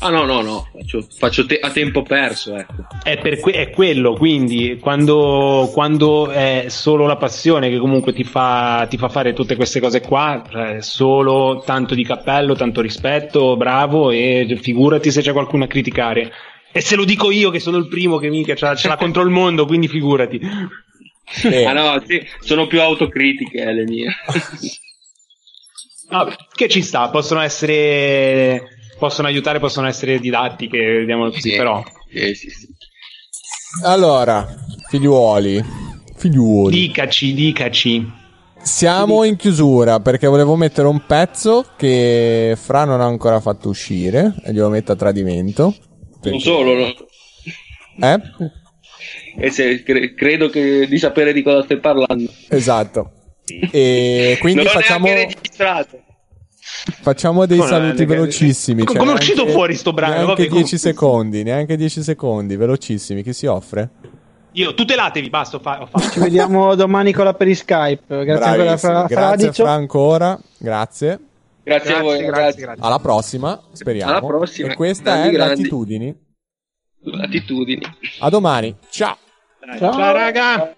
Ah 0.00 0.10
no, 0.10 0.24
no, 0.24 0.42
no, 0.42 0.68
faccio, 0.72 1.04
faccio 1.18 1.44
te- 1.44 1.58
a 1.58 1.70
tempo 1.70 2.02
perso, 2.02 2.54
ecco. 2.54 2.86
È, 3.02 3.18
per 3.18 3.40
que- 3.40 3.52
è 3.52 3.70
quello, 3.70 4.14
quindi 4.14 4.78
quando, 4.80 5.68
quando, 5.72 6.30
è 6.30 6.66
solo 6.68 7.04
la 7.06 7.16
passione 7.16 7.68
che 7.68 7.78
comunque 7.78 8.12
ti 8.12 8.22
fa, 8.22 8.86
ti 8.88 8.96
fa 8.96 9.08
fare 9.08 9.32
tutte 9.32 9.56
queste 9.56 9.80
cose 9.80 10.00
qua, 10.00 10.44
cioè 10.48 10.80
solo 10.82 11.62
tanto 11.66 11.94
di 11.96 12.04
cappello, 12.04 12.54
tanto 12.54 12.80
rispetto, 12.80 13.56
bravo 13.56 14.10
e 14.12 14.56
figurati 14.62 15.10
se 15.10 15.20
c'è 15.20 15.32
qualcuno 15.32 15.64
a 15.64 15.68
criticare. 15.68 16.30
E 16.70 16.80
se 16.80 16.94
lo 16.94 17.04
dico 17.04 17.32
io 17.32 17.50
che 17.50 17.58
sono 17.58 17.76
il 17.78 17.88
primo 17.88 18.18
che 18.18 18.28
mica 18.28 18.54
ce 18.54 18.88
l'ha 18.88 18.96
contro 18.98 19.22
il 19.22 19.30
mondo, 19.30 19.66
quindi 19.66 19.88
figurati. 19.88 20.40
Eh, 21.42 21.64
Ah 21.64 21.72
no, 21.72 22.02
sì, 22.06 22.24
sono 22.40 22.68
più 22.68 22.80
autocritiche 22.80 23.62
eh, 23.62 23.74
le 23.74 23.82
mie. 23.84 24.14
No, 26.10 26.26
che 26.54 26.68
ci 26.70 26.80
sta, 26.80 27.10
possono 27.10 27.40
essere, 27.40 28.77
possono 28.98 29.28
aiutare, 29.28 29.58
possono 29.60 29.86
essere 29.86 30.18
didattiche, 30.18 30.78
vediamolo 30.78 31.30
così, 31.30 31.50
Sì. 31.50 31.56
però. 31.56 31.82
Sì, 32.10 32.34
sì, 32.34 32.50
sì. 32.50 32.66
Allora, 33.84 34.46
figliuoli, 34.88 35.62
figliuoli, 36.16 36.78
Dicaci, 36.78 37.34
dicaci. 37.34 38.10
siamo 38.62 39.24
in 39.24 39.36
chiusura 39.36 40.00
perché 40.00 40.26
volevo 40.26 40.56
mettere 40.56 40.88
un 40.88 41.04
pezzo 41.06 41.66
che 41.76 42.54
Fra 42.60 42.84
non 42.84 43.00
ha 43.00 43.04
ancora 43.06 43.40
fatto 43.40 43.68
uscire 43.68 44.34
e 44.44 44.52
glielo 44.52 44.68
metto 44.70 44.92
a 44.92 44.96
tradimento. 44.96 45.74
Non 46.22 46.40
solo, 46.40 46.74
no? 46.74 46.94
Eh? 48.06 48.20
E 49.40 49.50
se, 49.50 49.82
cre- 49.82 50.14
credo 50.14 50.48
che, 50.48 50.86
di 50.88 50.98
sapere 50.98 51.32
di 51.32 51.42
cosa 51.42 51.62
stai 51.62 51.78
parlando. 51.78 52.30
Esatto. 52.48 53.12
E 53.70 54.36
quindi 54.40 54.62
non 54.64 54.72
facciamo, 54.72 55.06
registrato. 55.06 56.02
Facciamo 57.00 57.46
dei 57.46 57.58
Come- 57.58 57.68
saluti 57.70 57.86
neanche- 57.86 58.06
velocissimi. 58.06 58.84
come- 58.84 58.98
cioè 58.98 58.98
come 58.98 59.10
è 59.10 59.14
neanche- 59.14 59.32
uscito 59.32 59.52
fuori 59.52 59.74
sto 59.74 59.92
brano? 59.92 60.12
Neanche 60.12 60.26
Vabbè, 60.28 60.40
10 60.48 60.50
comunque- 60.52 60.78
secondi, 60.78 61.42
neanche 61.42 61.76
10 61.76 62.02
secondi, 62.02 62.56
velocissimi. 62.56 63.22
Chi 63.22 63.32
si 63.32 63.46
offre? 63.46 63.90
Io, 64.52 64.74
tutelatevi, 64.74 65.28
basta, 65.30 65.56
ho, 65.56 65.60
fa-. 65.60 65.88
Ci 66.10 66.18
vediamo 66.20 66.74
domani 66.76 67.12
con 67.12 67.24
la 67.24 67.34
per 67.34 67.54
Skype. 67.54 68.02
Grazie 68.24 68.32
ancora 68.32 68.54
Bravissimi. 68.64 68.78
Fra- 68.78 69.04
Grazie 69.06 69.16
Fradicio. 69.16 69.62
Fra 69.64 69.72
ancora, 69.72 70.40
grazie. 70.58 71.20
Grazie, 71.62 71.94
a 71.94 72.00
voi, 72.00 72.24
grazie, 72.24 72.62
grazie. 72.62 72.82
Alla 72.84 72.98
prossima, 72.98 73.60
speriamo. 73.72 74.10
Alla 74.10 74.20
prossima. 74.26 74.72
E 74.72 74.74
questa 74.74 75.12
Grandi, 75.12 75.28
è 75.28 75.32
grandi. 75.32 75.56
Latitudini. 75.56 76.16
Attitudini. 77.20 77.82
A 78.20 78.28
domani. 78.30 78.74
Ciao. 78.90 79.16
Ciao, 79.78 80.12
raga! 80.12 80.74